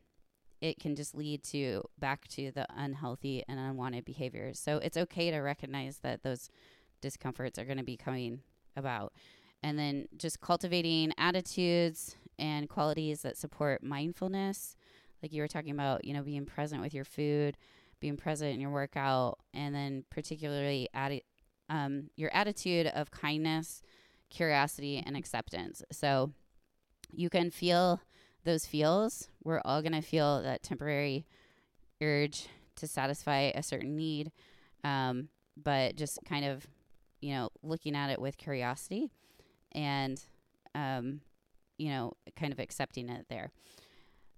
it 0.66 0.80
can 0.80 0.96
just 0.96 1.14
lead 1.14 1.44
to 1.44 1.84
back 2.00 2.28
to 2.28 2.52
the 2.52 2.66
unhealthy 2.76 3.44
and 3.48 3.60
unwanted 3.60 4.04
behaviors. 4.04 4.60
So 4.60 4.78
it's 4.78 4.98
okay 4.98 5.30
to 5.30 5.38
recognize 5.38 6.00
that 6.00 6.24
those 6.24 6.50
discomforts 7.02 7.60
are 7.60 7.66
going 7.66 7.78
to 7.78 7.84
be 7.84 7.98
coming 7.98 8.40
about. 8.76 9.14
And 9.62 9.78
then 9.78 10.08
just 10.18 10.42
cultivating 10.42 11.14
attitudes 11.20 12.16
and 12.40 12.68
qualities 12.68 13.22
that 13.22 13.38
support 13.38 13.84
mindfulness, 13.84 14.76
like 15.22 15.32
you 15.32 15.44
were 15.44 15.48
talking 15.48 15.72
about, 15.72 16.04
you 16.04 16.14
know, 16.16 16.24
being 16.24 16.46
present 16.46 16.82
with 16.82 16.96
your 16.96 17.06
food, 17.06 17.58
being 18.00 18.18
present 18.18 18.52
in 18.52 18.60
your 18.60 18.72
workout, 18.72 19.40
and 19.54 19.74
then 19.74 20.04
particularly 20.10 20.90
um, 21.70 22.10
your 22.16 22.34
attitude 22.34 22.88
of 22.88 23.12
kindness, 23.12 23.84
curiosity, 24.32 25.02
and 25.06 25.16
acceptance. 25.16 25.84
So 25.92 26.32
you 27.14 27.30
can 27.30 27.52
feel 27.52 28.02
those 28.46 28.66
feels. 28.66 29.28
We're 29.44 29.62
all 29.66 29.82
going 29.82 29.94
to 29.94 30.02
feel 30.02 30.42
that 30.42 30.64
temporary 30.64 31.26
urge 32.02 32.48
to 32.78 32.88
satisfy 32.88 33.52
a 33.54 33.64
certain 33.64 33.96
need, 33.96 34.32
um, 34.84 35.30
but 35.62 35.96
just 35.96 36.20
kind 36.26 36.46
of, 36.46 36.66
you 37.22 37.34
know, 37.34 37.50
looking 37.64 37.96
at 37.96 38.10
it 38.10 38.20
with 38.20 38.38
curiosity 38.38 39.12
and, 39.74 40.24
um, 40.74 41.22
you 41.78 41.90
know, 41.90 42.14
kind 42.36 42.54
of 42.54 42.60
accepting 42.60 43.10
it 43.10 43.26
there. 43.30 43.52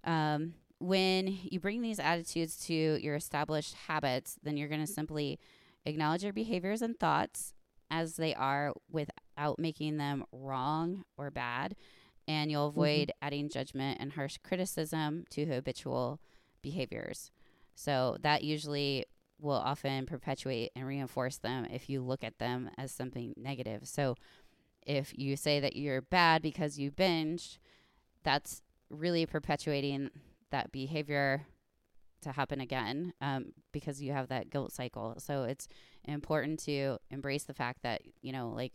Um, 0.04 0.54
when 0.80 1.38
you 1.42 1.60
bring 1.60 1.82
these 1.82 1.98
attitudes 1.98 2.56
to 2.66 2.74
your 2.74 3.16
established 3.16 3.74
habits, 3.86 4.36
then 4.42 4.56
you're 4.56 4.68
going 4.68 4.84
to 4.84 4.86
simply 4.86 5.38
Acknowledge 5.88 6.22
your 6.22 6.34
behaviors 6.34 6.82
and 6.82 6.98
thoughts 7.00 7.54
as 7.90 8.16
they 8.16 8.34
are 8.34 8.74
without 8.90 9.58
making 9.58 9.96
them 9.96 10.22
wrong 10.32 11.04
or 11.16 11.30
bad. 11.30 11.74
And 12.28 12.50
you'll 12.50 12.68
avoid 12.68 13.08
mm-hmm. 13.08 13.26
adding 13.26 13.48
judgment 13.48 13.98
and 14.00 14.12
harsh 14.12 14.36
criticism 14.44 15.24
to 15.30 15.46
habitual 15.46 16.20
behaviors. 16.62 17.32
So 17.74 18.18
that 18.22 18.44
usually 18.44 19.06
will 19.40 19.52
often 19.52 20.04
perpetuate 20.04 20.70
and 20.76 20.86
reinforce 20.86 21.38
them 21.38 21.66
if 21.70 21.88
you 21.88 22.02
look 22.02 22.22
at 22.22 22.38
them 22.38 22.70
as 22.76 22.92
something 22.92 23.34
negative. 23.36 23.88
So 23.88 24.14
if 24.86 25.16
you 25.16 25.36
say 25.36 25.58
that 25.60 25.76
you're 25.76 26.02
bad 26.02 26.42
because 26.42 26.78
you 26.78 26.90
binged, 26.90 27.58
that's 28.24 28.62
really 28.90 29.26
perpetuating 29.26 30.10
that 30.50 30.72
behavior 30.72 31.46
to 32.20 32.32
happen 32.32 32.60
again 32.60 33.12
um, 33.20 33.52
because 33.72 34.02
you 34.02 34.12
have 34.12 34.28
that 34.28 34.50
guilt 34.50 34.72
cycle. 34.72 35.14
So 35.18 35.44
it's 35.44 35.68
important 36.04 36.58
to 36.64 36.98
embrace 37.10 37.44
the 37.44 37.54
fact 37.54 37.82
that, 37.82 38.02
you 38.22 38.32
know, 38.32 38.48
like 38.48 38.72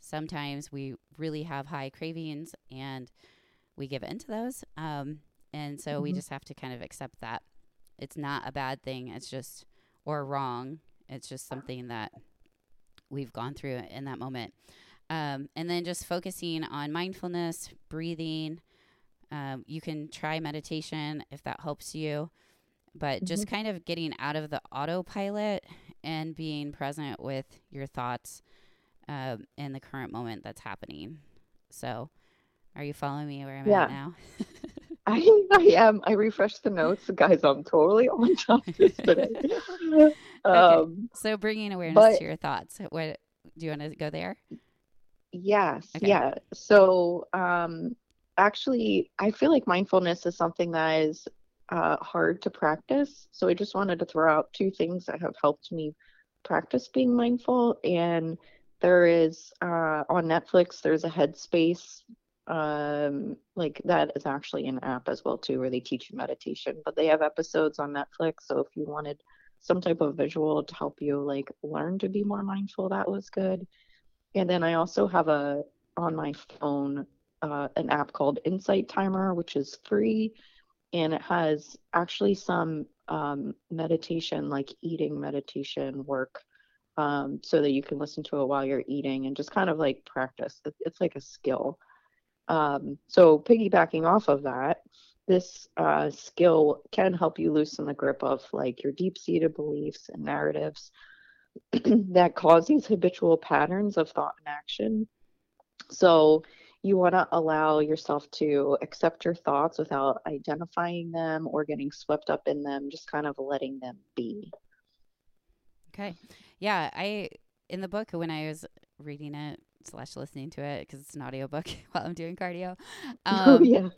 sometimes 0.00 0.72
we 0.72 0.94
really 1.16 1.42
have 1.44 1.66
high 1.66 1.90
cravings 1.90 2.54
and 2.70 3.10
we 3.76 3.86
give 3.86 4.02
in 4.02 4.18
to 4.18 4.26
those. 4.26 4.64
Um, 4.76 5.20
and 5.52 5.80
so 5.80 5.92
mm-hmm. 5.92 6.02
we 6.02 6.12
just 6.12 6.30
have 6.30 6.44
to 6.46 6.54
kind 6.54 6.74
of 6.74 6.82
accept 6.82 7.20
that 7.20 7.42
it's 7.98 8.16
not 8.16 8.42
a 8.46 8.52
bad 8.52 8.82
thing. 8.82 9.08
It's 9.08 9.30
just, 9.30 9.64
or 10.04 10.24
wrong. 10.24 10.78
It's 11.08 11.28
just 11.28 11.48
something 11.48 11.88
that 11.88 12.12
we've 13.10 13.32
gone 13.32 13.54
through 13.54 13.80
in 13.90 14.04
that 14.04 14.18
moment. 14.18 14.54
Um, 15.10 15.48
and 15.56 15.70
then 15.70 15.84
just 15.84 16.04
focusing 16.04 16.64
on 16.64 16.92
mindfulness, 16.92 17.70
breathing. 17.88 18.60
Um, 19.32 19.64
you 19.66 19.80
can 19.80 20.08
try 20.10 20.38
meditation 20.38 21.24
if 21.30 21.42
that 21.44 21.60
helps 21.60 21.94
you 21.94 22.30
but 22.98 23.16
mm-hmm. 23.16 23.26
just 23.26 23.46
kind 23.46 23.68
of 23.68 23.84
getting 23.84 24.14
out 24.18 24.36
of 24.36 24.50
the 24.50 24.60
autopilot 24.72 25.64
and 26.04 26.34
being 26.34 26.72
present 26.72 27.20
with 27.20 27.60
your 27.70 27.86
thoughts 27.86 28.42
uh, 29.08 29.36
in 29.56 29.72
the 29.72 29.80
current 29.80 30.12
moment 30.12 30.42
that's 30.44 30.60
happening. 30.60 31.18
So, 31.70 32.10
are 32.76 32.84
you 32.84 32.94
following 32.94 33.28
me 33.28 33.44
where 33.44 33.58
I'm 33.58 33.68
yeah. 33.68 33.84
at 33.84 33.90
now? 33.90 34.14
I, 35.06 35.46
I 35.52 35.62
am. 35.76 36.02
I 36.04 36.12
refreshed 36.12 36.62
the 36.64 36.70
notes. 36.70 37.08
Guys, 37.14 37.40
I'm 37.42 37.64
totally 37.64 38.08
on 38.08 38.36
top 38.36 38.66
of 38.66 38.76
this 38.76 38.94
today. 38.96 39.28
um, 40.44 40.54
okay. 40.54 40.92
So, 41.14 41.36
bringing 41.36 41.72
awareness 41.72 41.94
but, 41.94 42.18
to 42.18 42.24
your 42.24 42.36
thoughts. 42.36 42.78
What 42.90 43.18
do 43.56 43.66
you 43.66 43.70
want 43.70 43.82
to 43.82 43.96
go 43.96 44.10
there? 44.10 44.36
Yes. 45.32 45.88
Okay. 45.96 46.08
Yeah. 46.08 46.34
So, 46.52 47.26
um, 47.32 47.96
actually, 48.36 49.10
I 49.18 49.30
feel 49.30 49.50
like 49.50 49.66
mindfulness 49.66 50.26
is 50.26 50.36
something 50.36 50.72
that 50.72 51.00
is 51.00 51.26
uh, 51.70 51.96
hard 52.02 52.42
to 52.42 52.50
practice. 52.50 53.28
So 53.32 53.48
I 53.48 53.54
just 53.54 53.74
wanted 53.74 53.98
to 53.98 54.06
throw 54.06 54.32
out 54.32 54.52
two 54.52 54.70
things 54.70 55.04
that 55.06 55.20
have 55.20 55.34
helped 55.40 55.70
me 55.72 55.94
practice 56.44 56.88
being 56.88 57.14
mindful. 57.14 57.78
And 57.84 58.38
there 58.80 59.06
is 59.06 59.52
uh, 59.60 60.04
on 60.08 60.24
Netflix, 60.24 60.80
there's 60.80 61.04
a 61.04 61.10
Headspace 61.10 62.02
um, 62.48 63.36
like 63.56 63.80
that 63.84 64.12
is 64.16 64.24
actually 64.24 64.66
an 64.66 64.78
app 64.82 65.08
as 65.08 65.24
well 65.24 65.36
too, 65.36 65.60
where 65.60 65.70
they 65.70 65.80
teach 65.80 66.10
you 66.10 66.16
meditation. 66.16 66.80
But 66.84 66.96
they 66.96 67.06
have 67.06 67.22
episodes 67.22 67.78
on 67.78 67.92
Netflix, 67.92 68.34
so 68.46 68.58
if 68.60 68.68
you 68.74 68.86
wanted 68.86 69.20
some 69.60 69.80
type 69.80 70.00
of 70.00 70.16
visual 70.16 70.62
to 70.62 70.74
help 70.74 70.98
you 71.00 71.20
like 71.20 71.50
learn 71.62 71.98
to 71.98 72.08
be 72.08 72.24
more 72.24 72.42
mindful, 72.42 72.88
that 72.88 73.10
was 73.10 73.28
good. 73.28 73.66
And 74.34 74.48
then 74.48 74.62
I 74.62 74.74
also 74.74 75.06
have 75.06 75.28
a 75.28 75.62
on 75.96 76.14
my 76.14 76.32
phone 76.60 77.06
uh, 77.42 77.68
an 77.76 77.90
app 77.90 78.12
called 78.12 78.38
Insight 78.44 78.88
Timer, 78.88 79.34
which 79.34 79.56
is 79.56 79.78
free, 79.84 80.32
and 80.92 81.12
it 81.12 81.22
has 81.22 81.76
actually 81.92 82.34
some 82.34 82.86
um, 83.08 83.54
meditation, 83.70 84.48
like 84.48 84.72
eating 84.82 85.20
meditation 85.20 86.04
work, 86.04 86.40
um, 86.98 87.40
so 87.44 87.62
that 87.62 87.70
you 87.70 87.80
can 87.82 87.96
listen 87.96 88.24
to 88.24 88.40
it 88.40 88.46
while 88.46 88.64
you're 88.64 88.82
eating 88.88 89.26
and 89.26 89.36
just 89.36 89.52
kind 89.52 89.70
of 89.70 89.78
like 89.78 90.04
practice. 90.04 90.60
It's 90.80 91.00
like 91.00 91.14
a 91.14 91.20
skill. 91.20 91.78
Um, 92.48 92.98
so 93.06 93.38
piggybacking 93.38 94.04
off 94.04 94.28
of 94.28 94.42
that, 94.42 94.78
this 95.28 95.68
uh, 95.76 96.10
skill 96.10 96.82
can 96.90 97.14
help 97.14 97.38
you 97.38 97.52
loosen 97.52 97.86
the 97.86 97.94
grip 97.94 98.24
of 98.24 98.42
like 98.52 98.82
your 98.82 98.92
deep-seated 98.92 99.54
beliefs 99.54 100.10
and 100.12 100.24
narratives 100.24 100.90
that 101.72 102.34
cause 102.34 102.66
these 102.66 102.86
habitual 102.86 103.36
patterns 103.36 103.96
of 103.96 104.10
thought 104.10 104.34
and 104.44 104.48
action. 104.48 105.08
So 105.90 106.42
you 106.82 106.96
want 106.96 107.14
to 107.14 107.28
allow 107.30 107.78
yourself 107.78 108.28
to 108.32 108.76
accept 108.82 109.24
your 109.24 109.34
thoughts 109.36 109.78
without 109.78 110.20
identifying 110.26 111.12
them 111.12 111.46
or 111.48 111.64
getting 111.64 111.92
swept 111.92 112.28
up 112.28 112.48
in 112.48 112.62
them, 112.62 112.88
just 112.90 113.08
kind 113.08 113.26
of 113.26 113.36
letting 113.38 113.78
them 113.78 113.98
be. 114.16 114.50
Okay. 115.98 116.14
Yeah. 116.58 116.90
I, 116.94 117.30
in 117.68 117.80
the 117.80 117.88
book, 117.88 118.10
when 118.12 118.30
I 118.30 118.46
was 118.46 118.64
reading 118.98 119.34
it 119.34 119.60
slash 119.84 120.16
listening 120.16 120.50
to 120.50 120.62
it, 120.62 120.80
because 120.80 121.00
it's 121.00 121.14
an 121.14 121.22
audiobook 121.22 121.66
while 121.92 122.04
I'm 122.04 122.14
doing 122.14 122.36
cardio, 122.36 122.76
oh, 123.26 123.32
um, 123.32 123.42
oh, 123.46 123.62
yeah. 123.62 123.88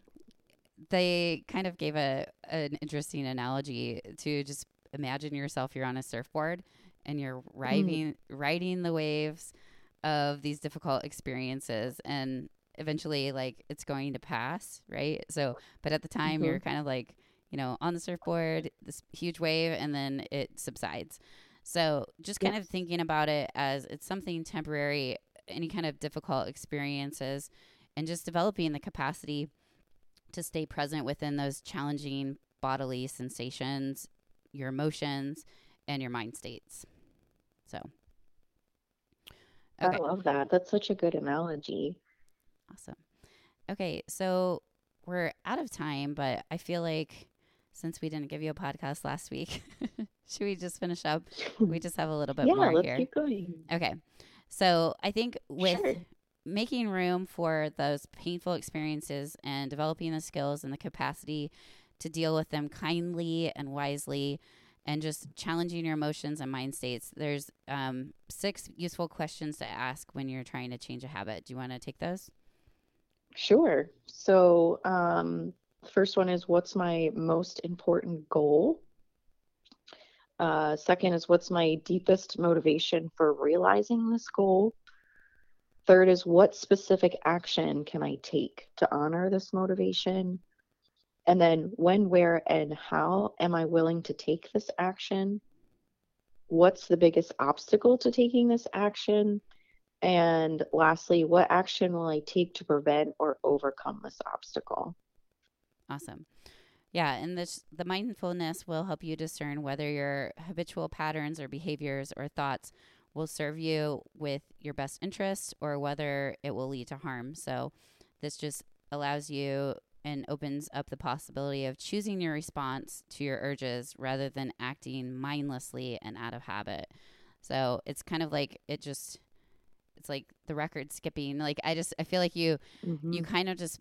they 0.89 1.45
kind 1.49 1.67
of 1.67 1.77
gave 1.77 1.97
a 1.97 2.27
an 2.49 2.75
interesting 2.81 3.27
analogy 3.27 4.01
to 4.19 4.45
just 4.45 4.67
imagine 4.93 5.35
yourself 5.35 5.77
you're 5.77 5.85
on 5.85 5.97
a 5.97 6.03
surfboard 6.03 6.65
and 7.07 7.21
you're 7.21 7.37
mm-hmm. 7.37 7.61
riding 7.61 8.09
mm. 8.09 8.15
riding 8.29 8.83
the 8.83 8.93
waves 8.93 9.53
of 10.03 10.43
these 10.43 10.59
difficult 10.59 11.05
experiences 11.05 12.01
and 12.05 12.49
eventually 12.79 13.31
like 13.31 13.65
it's 13.69 13.85
going 13.85 14.15
to 14.15 14.19
pass, 14.19 14.81
right? 14.89 15.25
So, 15.29 15.57
but 15.83 15.93
at 15.93 16.03
the 16.03 16.09
time 16.09 16.37
mm-hmm. 16.37 16.45
you're 16.45 16.61
kind 16.61 16.79
of 16.79 16.87
like, 16.87 17.15
you 17.51 17.59
know, 17.59 17.77
on 17.81 17.95
the 17.95 18.01
surfboard, 18.01 18.71
this 18.83 19.03
huge 19.13 19.39
wave, 19.39 19.73
and 19.73 19.95
then 19.95 20.25
it 20.31 20.59
subsides. 20.59 21.21
So, 21.63 22.07
just 22.21 22.41
kind 22.41 22.55
yes. 22.55 22.65
of 22.65 22.69
thinking 22.69 23.01
about 23.01 23.29
it 23.29 23.51
as 23.55 23.85
it's 23.85 24.07
something 24.07 24.45
temporary, 24.45 25.17
any 25.49 25.69
kind 25.69 25.87
of 25.87 26.01
difficult 26.01 26.49
experiences, 26.49 27.51
and 27.97 28.07
just 28.07 28.25
developing 28.25 28.73
the 28.73 28.81
capacity 28.81 29.49
to 30.33 30.43
stay 30.43 30.67
present 30.67 31.05
within 31.05 31.37
those 31.37 31.61
challenging 31.61 32.37
bodily 32.61 33.07
sensations, 33.07 34.09
your 34.53 34.69
emotions, 34.69 35.45
and 35.87 36.03
your 36.03 36.11
mind 36.11 36.37
states. 36.37 36.87
So, 37.67 37.79
okay. 39.83 39.97
I 39.97 39.99
love 39.99 40.25
that. 40.25 40.51
That's 40.51 40.71
such 40.71 40.91
a 40.91 40.95
good 40.95 41.15
analogy. 41.15 41.97
Awesome. 42.73 42.97
Okay, 43.71 44.03
so 44.09 44.63
we're 45.07 45.33
out 45.45 45.61
of 45.61 45.71
time, 45.71 46.15
but 46.15 46.45
I 46.51 46.57
feel 46.57 46.83
like 46.83 47.29
since 47.73 48.01
we 48.01 48.09
didn't 48.09 48.29
give 48.29 48.43
you 48.43 48.51
a 48.51 48.55
podcast 48.55 49.05
last 49.05 49.31
week, 49.31 49.63
should 50.29 50.45
we 50.45 50.57
just 50.57 50.79
finish 50.79 51.05
up? 51.05 51.23
We 51.59 51.79
just 51.81 51.97
have 51.97 52.09
a 52.09 52.17
little 52.17 52.35
bit 52.35 52.47
yeah, 52.47 52.55
more 52.55 52.75
let's 52.75 52.87
here. 52.87 52.97
keep 52.97 53.15
going. 53.15 53.55
Okay. 53.73 53.95
So 54.49 54.95
I 55.03 55.11
think 55.11 55.39
with 55.49 55.79
sure. 55.79 55.95
making 56.45 56.89
room 56.89 57.27
for 57.27 57.71
those 57.77 58.07
painful 58.07 58.55
experiences 58.55 59.37
and 59.45 59.71
developing 59.71 60.13
the 60.13 60.21
skills 60.21 60.65
and 60.65 60.73
the 60.73 60.79
capacity 60.79 61.51
to 62.01 62.09
deal 62.09 62.35
with 62.35 62.51
them 62.51 62.69
kindly 62.69 63.53
and 63.55 63.71
wisely 63.71 64.41
and 64.87 65.03
just 65.03 65.29
challenging 65.37 65.85
your 65.85 65.95
emotions 65.95 66.41
and 66.41 66.51
mind 66.51 66.75
states, 66.75 67.13
there's 67.15 67.51
um, 67.69 68.13
six 68.29 68.69
useful 68.77 69.09
questions 69.09 69.59
to 69.59 69.69
ask 69.69 70.15
when 70.15 70.29
you're 70.29 70.45
trying 70.45 70.71
to 70.71 70.79
change 70.79 71.05
a 71.05 71.09
habit. 71.09 71.45
Do 71.45 71.53
you 71.53 71.57
want 71.57 71.73
to 71.73 71.79
take 71.79 71.99
those? 71.99 72.31
Sure. 73.37 73.91
So, 74.07 74.81
um, 74.85 75.53
first 75.89 76.17
one 76.17 76.29
is 76.29 76.49
what's 76.49 76.77
my 76.77 77.11
most 77.15 77.61
important 77.65 78.29
goal? 78.29 78.83
Uh, 80.39 80.75
second 80.77 81.13
is 81.13 81.29
what's 81.29 81.51
my 81.51 81.75
deepest 81.85 82.39
motivation 82.39 83.11
for 83.17 83.35
realizing 83.35 84.11
this 84.11 84.29
goal? 84.29 84.75
Third 85.87 86.09
is 86.09 86.25
what 86.25 86.55
specific 86.55 87.17
action 87.25 87.85
can 87.85 88.03
I 88.03 88.17
take 88.23 88.69
to 88.77 88.89
honor 88.95 89.29
this 89.29 89.53
motivation? 89.53 90.39
And 91.27 91.41
then 91.41 91.73
when, 91.75 92.09
where, 92.09 92.43
and 92.47 92.73
how 92.75 93.35
am 93.39 93.55
I 93.55 93.67
willing 93.67 94.03
to 94.05 94.15
take 94.15 94.51
this 94.53 94.71
action? 94.79 95.41
What's 96.49 96.89
the 96.89 96.97
biggest 96.97 97.33
obstacle 97.39 97.99
to 97.99 98.11
taking 98.11 98.49
this 98.49 98.67
action? 98.73 99.41
And 100.03 100.65
lastly, 100.73 101.25
what 101.25 101.51
action 101.51 101.93
will 101.93 102.09
I 102.09 102.21
take 102.21 102.55
to 102.55 102.65
prevent 102.65 103.11
or 103.19 103.39
overcome 103.45 104.01
this 104.03 104.19
obstacle? 104.33 104.97
Awesome. 105.91 106.27
Yeah, 106.93 107.15
and 107.15 107.37
this 107.37 107.65
the 107.73 107.85
mindfulness 107.85 108.67
will 108.67 108.85
help 108.85 109.05
you 109.05 109.17
discern 109.17 109.63
whether 109.63 109.89
your 109.89 110.33
habitual 110.47 110.89
patterns 110.89 111.39
or 111.39 111.49
behaviors 111.49 112.13
or 112.17 112.29
thoughts 112.29 112.73
will 113.15 113.27
serve 113.27 113.59
you 113.59 114.03
with 114.17 114.43
your 114.61 114.75
best 114.75 114.99
interest 115.03 115.55
or 115.61 115.79
whether 115.79 116.37
it 116.43 116.53
will 116.53 116.69
lead 116.69 116.89
to 116.89 116.97
harm. 116.97 117.35
So 117.35 117.73
this 118.21 118.37
just 118.37 118.63
allows 118.93 119.31
you 119.31 119.75
and 120.05 120.25
opens 120.29 120.69
up 120.73 120.91
the 120.91 120.97
possibility 120.97 121.67
of 121.67 121.79
choosing 121.79 122.21
your 122.21 122.33
response 122.33 123.03
to 123.11 123.25
your 123.25 123.39
urges 123.43 123.95
rather 123.99 124.29
than 124.29 124.53
acting 124.59 125.15
mindlessly 125.15 125.99
and 126.03 126.17
out 126.17 126.35
of 126.35 126.43
habit. 126.43 126.87
So 127.41 127.81
it's 127.87 128.03
kind 128.03 128.23
of 128.23 128.33
like 128.33 128.61
it 128.69 128.81
just 128.81 129.19
it's 129.97 130.09
like 130.09 130.27
the 130.47 130.55
record 130.55 130.93
skipping. 130.93 131.39
Like 131.39 131.61
I 131.63 131.75
just 131.75 131.95
I 131.99 132.05
feel 132.05 132.21
like 132.21 132.37
you 132.37 132.59
mm-hmm. 132.87 133.13
you 133.13 133.23
kind 133.23 133.49
of 133.49 133.59
just 133.59 133.81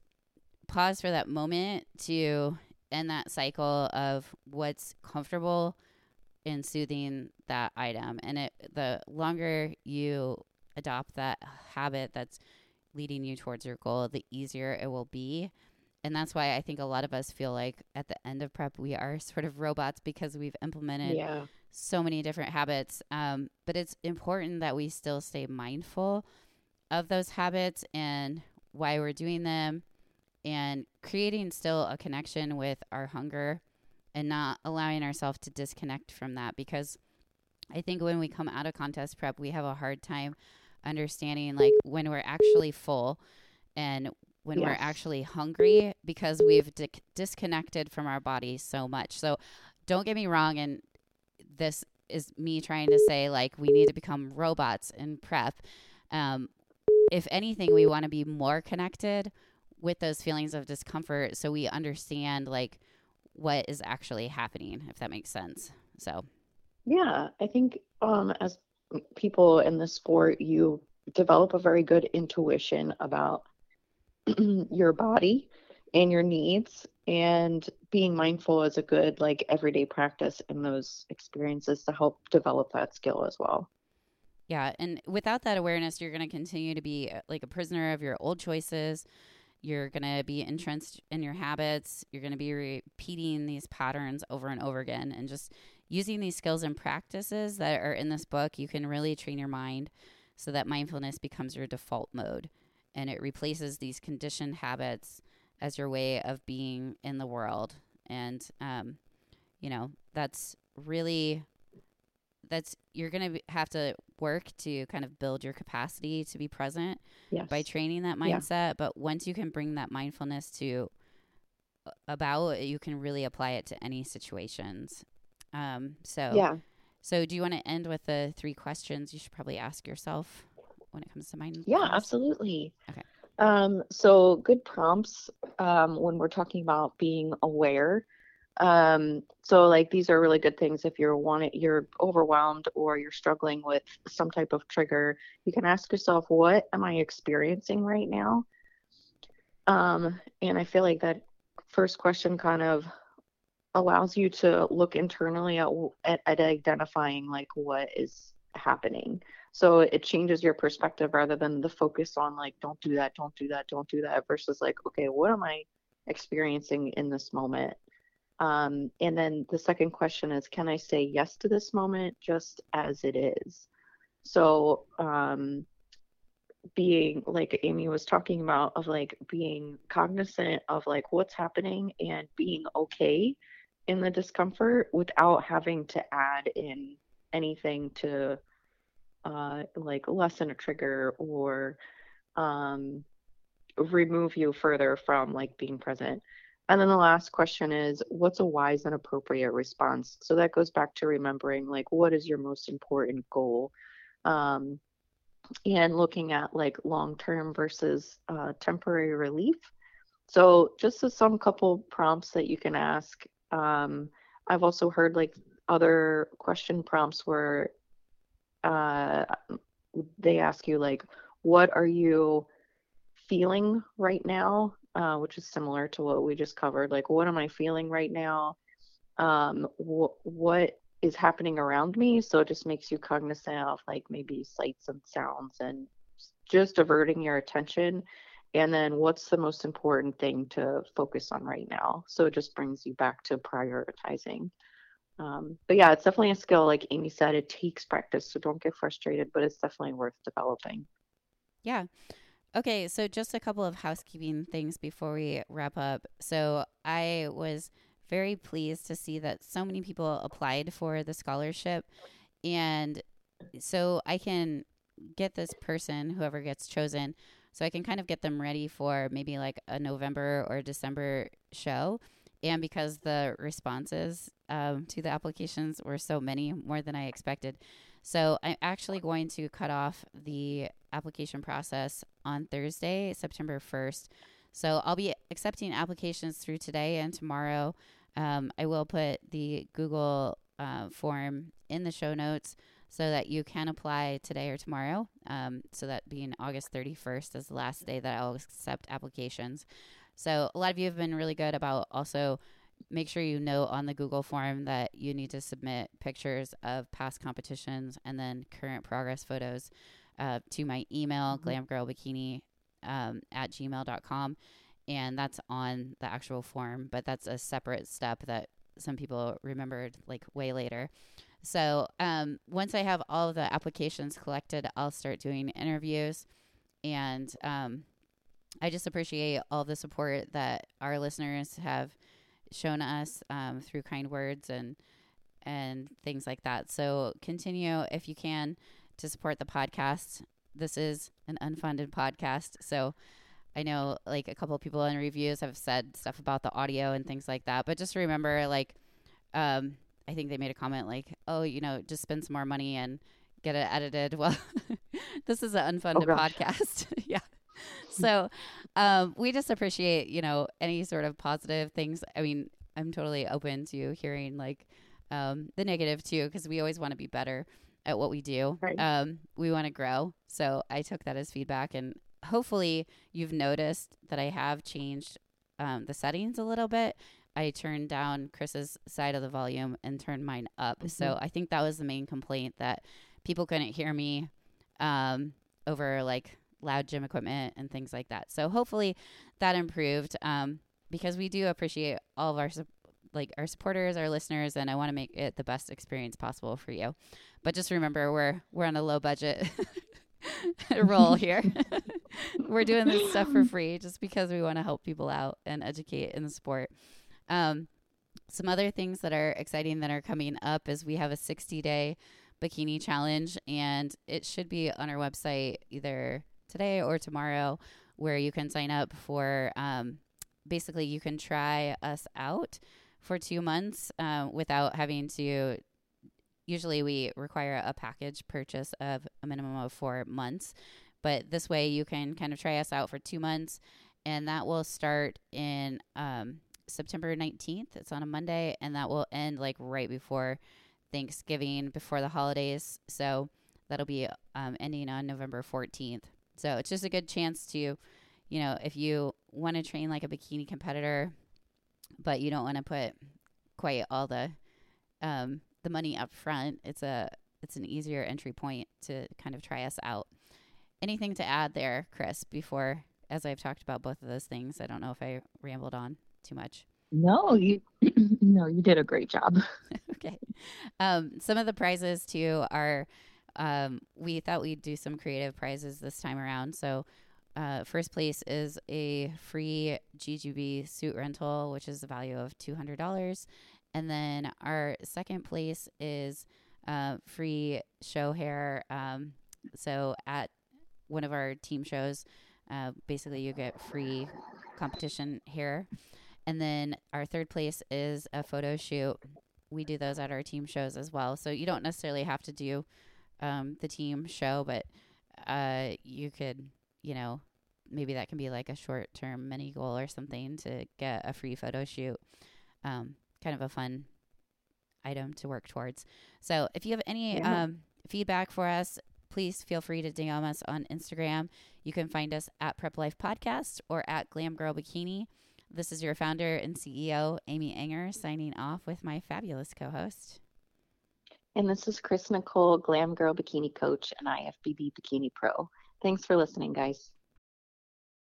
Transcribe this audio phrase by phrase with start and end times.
[0.70, 2.58] pause for that moment to
[2.92, 5.76] end that cycle of what's comfortable
[6.46, 8.20] in soothing that item.
[8.24, 10.44] And it the longer you
[10.78, 11.40] adopt that
[11.74, 12.40] habit that's
[12.94, 15.52] leading you towards your goal, the easier it will be.
[16.04, 18.54] And that's why I think a lot of us feel like at the end of
[18.54, 23.02] prep we are sort of robots because we've implemented yeah so many different habits.
[23.12, 26.26] Um, but it's important that we still stay mindful
[26.92, 29.84] of those habits and why we're doing them
[30.46, 33.62] and creating still a connection with our hunger
[34.16, 36.98] and not allowing ourselves to disconnect from that because
[37.74, 40.36] I think when we come out of contest prep, we have a hard time
[40.84, 43.20] understanding like when we're actually full
[43.76, 44.10] and
[44.44, 44.66] when yes.
[44.66, 49.20] we're actually hungry because we've di- disconnected from our body so much.
[49.20, 49.38] So
[49.86, 50.82] don't get me wrong and
[51.58, 55.62] this is me trying to say like we need to become robots in prep.
[56.12, 56.50] Um,
[57.12, 59.32] if anything, we want to be more connected
[59.82, 62.80] with those feelings of discomfort so we understand like
[63.40, 65.72] what is actually happening, if that makes sense.
[65.98, 66.26] So,
[66.86, 68.58] yeah, I think um, as
[69.16, 70.82] people in the sport, you
[71.14, 73.44] develop a very good intuition about
[74.72, 75.50] your body
[75.94, 81.84] and your needs and being mindful is a good like everyday practice in those experiences
[81.84, 83.68] to help develop that skill as well
[84.48, 87.92] yeah and without that awareness you're going to continue to be uh, like a prisoner
[87.92, 89.04] of your old choices
[89.62, 94.24] you're going to be entrenched in your habits you're going to be repeating these patterns
[94.30, 95.52] over and over again and just
[95.90, 99.48] using these skills and practices that are in this book you can really train your
[99.48, 99.90] mind
[100.36, 102.50] so that mindfulness becomes your default mode
[102.96, 105.22] and it replaces these conditioned habits
[105.62, 107.76] as your way of being in the world.
[108.08, 108.98] And, um,
[109.60, 111.44] you know, that's really
[112.50, 116.48] that's you're going to have to work to kind of build your capacity to be
[116.48, 117.00] present
[117.32, 117.48] yes.
[117.48, 118.74] by training that mindset yeah.
[118.74, 120.90] but once you can bring that mindfulness to
[122.08, 125.04] about you can really apply it to any situations.
[125.54, 126.56] Um so yeah.
[127.02, 130.46] so do you want to end with the three questions you should probably ask yourself
[130.92, 131.68] when it comes to mindfulness?
[131.68, 132.74] Yeah absolutely.
[132.90, 133.04] Okay.
[133.40, 138.06] Um so good prompts um when we're talking about being aware
[138.60, 143.12] um, so like these are really good things if you're wanting you're overwhelmed or you're
[143.12, 145.18] struggling with some type of trigger.
[145.46, 148.46] You can ask yourself, what am I experiencing right now?
[149.68, 151.22] Um, and I feel like that
[151.70, 152.86] first question kind of
[153.76, 155.70] allows you to look internally at,
[156.04, 159.22] at, at identifying like what is happening.
[159.52, 163.36] So it changes your perspective rather than the focus on like, don't do that, don't
[163.36, 165.64] do that, don't do that, versus like, okay, what am I
[166.08, 167.76] experiencing in this moment?
[168.40, 172.62] Um, and then the second question is, can I say yes to this moment just
[172.74, 173.68] as it is?
[174.24, 175.66] So, um,
[176.76, 182.28] being like Amy was talking about, of like being cognizant of like what's happening and
[182.36, 183.36] being okay
[183.88, 186.96] in the discomfort without having to add in
[187.34, 188.38] anything to
[189.26, 191.78] uh, like lessen a trigger or
[192.36, 193.04] um,
[193.78, 196.22] remove you further from like being present.
[196.70, 200.18] And then the last question is what's a wise and appropriate response?
[200.22, 203.72] So that goes back to remembering like what is your most important goal?
[204.24, 204.80] Um,
[205.66, 209.56] and looking at like long term versus uh, temporary relief.
[210.28, 213.24] So just as some couple prompts that you can ask.
[213.52, 214.10] Um,
[214.48, 215.34] I've also heard like
[215.68, 217.70] other question prompts where
[218.64, 219.26] uh,
[220.20, 221.04] they ask you like,
[221.42, 222.46] what are you
[223.30, 224.74] feeling right now?
[224.96, 226.92] uh, which is similar to what we just covered.
[226.92, 228.58] Like, what am I feeling right now?
[229.18, 232.22] Um, wh- what is happening around me?
[232.22, 235.88] So it just makes you cognizant of like maybe sights and sounds and
[236.50, 238.04] just diverting your attention.
[238.54, 242.04] And then what's the most important thing to focus on right now?
[242.08, 244.50] So it just brings you back to prioritizing.
[245.20, 246.66] Um, but yeah, it's definitely a skill.
[246.66, 248.32] Like Amy said, it takes practice.
[248.32, 250.88] So don't get frustrated, but it's definitely worth developing.
[251.64, 251.86] Yeah.
[252.56, 256.08] Okay, so just a couple of housekeeping things before we wrap up.
[256.20, 257.70] So I was
[258.10, 261.86] very pleased to see that so many people applied for the scholarship.
[262.44, 263.04] And
[263.60, 264.66] so I can
[265.16, 267.14] get this person, whoever gets chosen,
[267.52, 271.30] so I can kind of get them ready for maybe like a November or December
[271.52, 272.00] show.
[272.42, 277.58] And because the responses um, to the applications were so many, more than I expected,
[278.02, 284.08] so I'm actually going to cut off the application process on Thursday, September 1st.
[284.52, 287.76] So I'll be accepting applications through today and tomorrow.
[288.16, 292.56] Um, I will put the Google uh, form in the show notes
[292.90, 295.08] so that you can apply today or tomorrow.
[295.28, 299.66] Um, so that being August 31st is the last day that I'll accept applications.
[300.16, 302.40] So a lot of you have been really good about also
[302.90, 306.90] make sure you know on the Google form that you need to submit pictures of
[306.92, 309.70] past competitions and then current progress photos
[310.20, 311.50] uh, to my email, mm-hmm.
[311.50, 312.42] glamgirlbikini
[312.84, 314.38] um, at gmail.com.
[314.88, 319.98] And that's on the actual form, but that's a separate step that some people remembered
[320.08, 320.90] like way later.
[321.44, 326.26] So um, once I have all the applications collected, I'll start doing interviews.
[326.84, 327.84] And um,
[328.62, 331.96] I just appreciate all the support that our listeners have
[332.52, 334.76] shown us um, through kind words and
[335.44, 336.70] and things like that.
[336.70, 338.58] So continue if you can
[339.00, 340.24] to support the podcast.
[340.54, 342.94] This is an unfunded podcast, so
[343.56, 346.92] I know like a couple of people in reviews have said stuff about the audio
[346.92, 347.66] and things like that.
[347.66, 348.74] But just remember, like,
[349.34, 349.78] um,
[350.08, 352.76] I think they made a comment like, "Oh, you know, just spend some more money
[352.76, 353.00] and
[353.42, 354.36] get it edited." Well,
[355.26, 356.88] this is an unfunded oh, podcast.
[357.06, 357.20] yeah.
[357.90, 358.30] so
[358.76, 363.28] um, we just appreciate you know any sort of positive things i mean i'm totally
[363.28, 364.66] open to hearing like
[365.12, 367.46] um, the negative too because we always want to be better
[367.86, 368.80] at what we do right.
[368.80, 371.94] um, we want to grow so i took that as feedback and
[372.26, 375.18] hopefully you've noticed that i have changed
[375.60, 376.96] um, the settings a little bit
[377.36, 380.88] i turned down chris's side of the volume and turned mine up mm-hmm.
[380.88, 382.84] so i think that was the main complaint that
[383.24, 384.28] people couldn't hear me
[384.80, 385.34] um,
[385.68, 388.32] over like loud gym equipment and things like that.
[388.32, 388.96] So hopefully
[389.40, 390.60] that improved um,
[390.90, 392.50] because we do appreciate all of our
[393.12, 396.58] like our supporters, our listeners, and I want to make it the best experience possible
[396.58, 396.94] for you.
[397.44, 399.50] But just remember, we're we're on a low budget
[400.84, 401.44] roll here.
[402.48, 405.64] we're doing this stuff for free just because we want to help people out and
[405.64, 406.70] educate in the sport.
[407.30, 407.68] Um,
[408.30, 411.62] some other things that are exciting that are coming up is we have a 60
[411.62, 411.98] day
[412.42, 417.60] bikini challenge, and it should be on our website either today or tomorrow,
[417.96, 419.52] where you can sign up for.
[419.56, 419.98] Um,
[420.48, 422.60] basically, you can try us out
[423.00, 425.58] for two months uh, without having to.
[426.50, 430.56] Usually, we require a package purchase of a minimum of four months,
[431.04, 433.60] but this way you can kind of try us out for two months,
[434.04, 436.38] and that will start in um,
[436.68, 437.76] September 19th.
[437.76, 440.40] It's on a Monday, and that will end like right before
[440.92, 442.80] Thanksgiving, before the holidays.
[442.88, 443.30] So
[443.70, 446.06] that'll be um, ending on November 14th.
[446.36, 447.78] So it's just a good chance to,
[448.28, 451.12] you know, if you want to train like a bikini competitor,
[452.04, 452.94] but you don't want to put
[453.56, 454.32] quite all the
[455.04, 457.10] um, the money up front, it's a
[457.42, 460.08] it's an easier entry point to kind of try us out.
[460.82, 462.24] Anything to add there, Chris?
[462.24, 465.74] Before, as I've talked about both of those things, I don't know if I rambled
[465.74, 466.66] on too much.
[466.92, 467.62] No, you
[468.22, 469.38] no, you did a great job.
[469.92, 470.20] okay.
[470.80, 472.88] Um, some of the prizes too are
[473.36, 476.56] um, we thought we'd do some creative prizes this time around.
[476.56, 476.86] So
[477.36, 482.56] uh, first place is a free GGB suit rental, which is the value of two
[482.56, 483.28] hundred dollars,
[483.74, 486.26] and then our second place is
[486.68, 488.64] uh, free show hair.
[488.70, 489.14] Um,
[489.56, 490.30] so at
[490.88, 492.06] one of our team shows,
[492.50, 494.08] uh, basically you get free
[494.58, 495.68] competition hair.
[496.26, 498.98] And then our third place is a photo shoot.
[499.50, 501.18] We do those at our team shows as well.
[501.18, 502.66] So you don't necessarily have to do
[503.20, 504.66] um, the team show, but
[505.26, 506.50] uh, you could,
[506.84, 507.22] you know,
[507.72, 511.14] maybe that can be like a short term mini goal or something to get a
[511.14, 511.98] free photo shoot.
[512.64, 513.86] Um, kind of a fun
[514.86, 515.86] item to work towards.
[516.22, 517.44] So if you have any yeah.
[517.44, 521.30] um, feedback for us, please feel free to DM us on Instagram.
[521.64, 525.06] You can find us at Prep Life Podcast or at Glam Girl Bikini.
[525.52, 530.20] This is your founder and CEO, Amy Ehinger, signing off with my fabulous co host.
[531.36, 535.50] And this is Chris Nicole, Glam Girl Bikini Coach and IFBB Bikini Pro.
[535.82, 536.92] Thanks for listening, guys.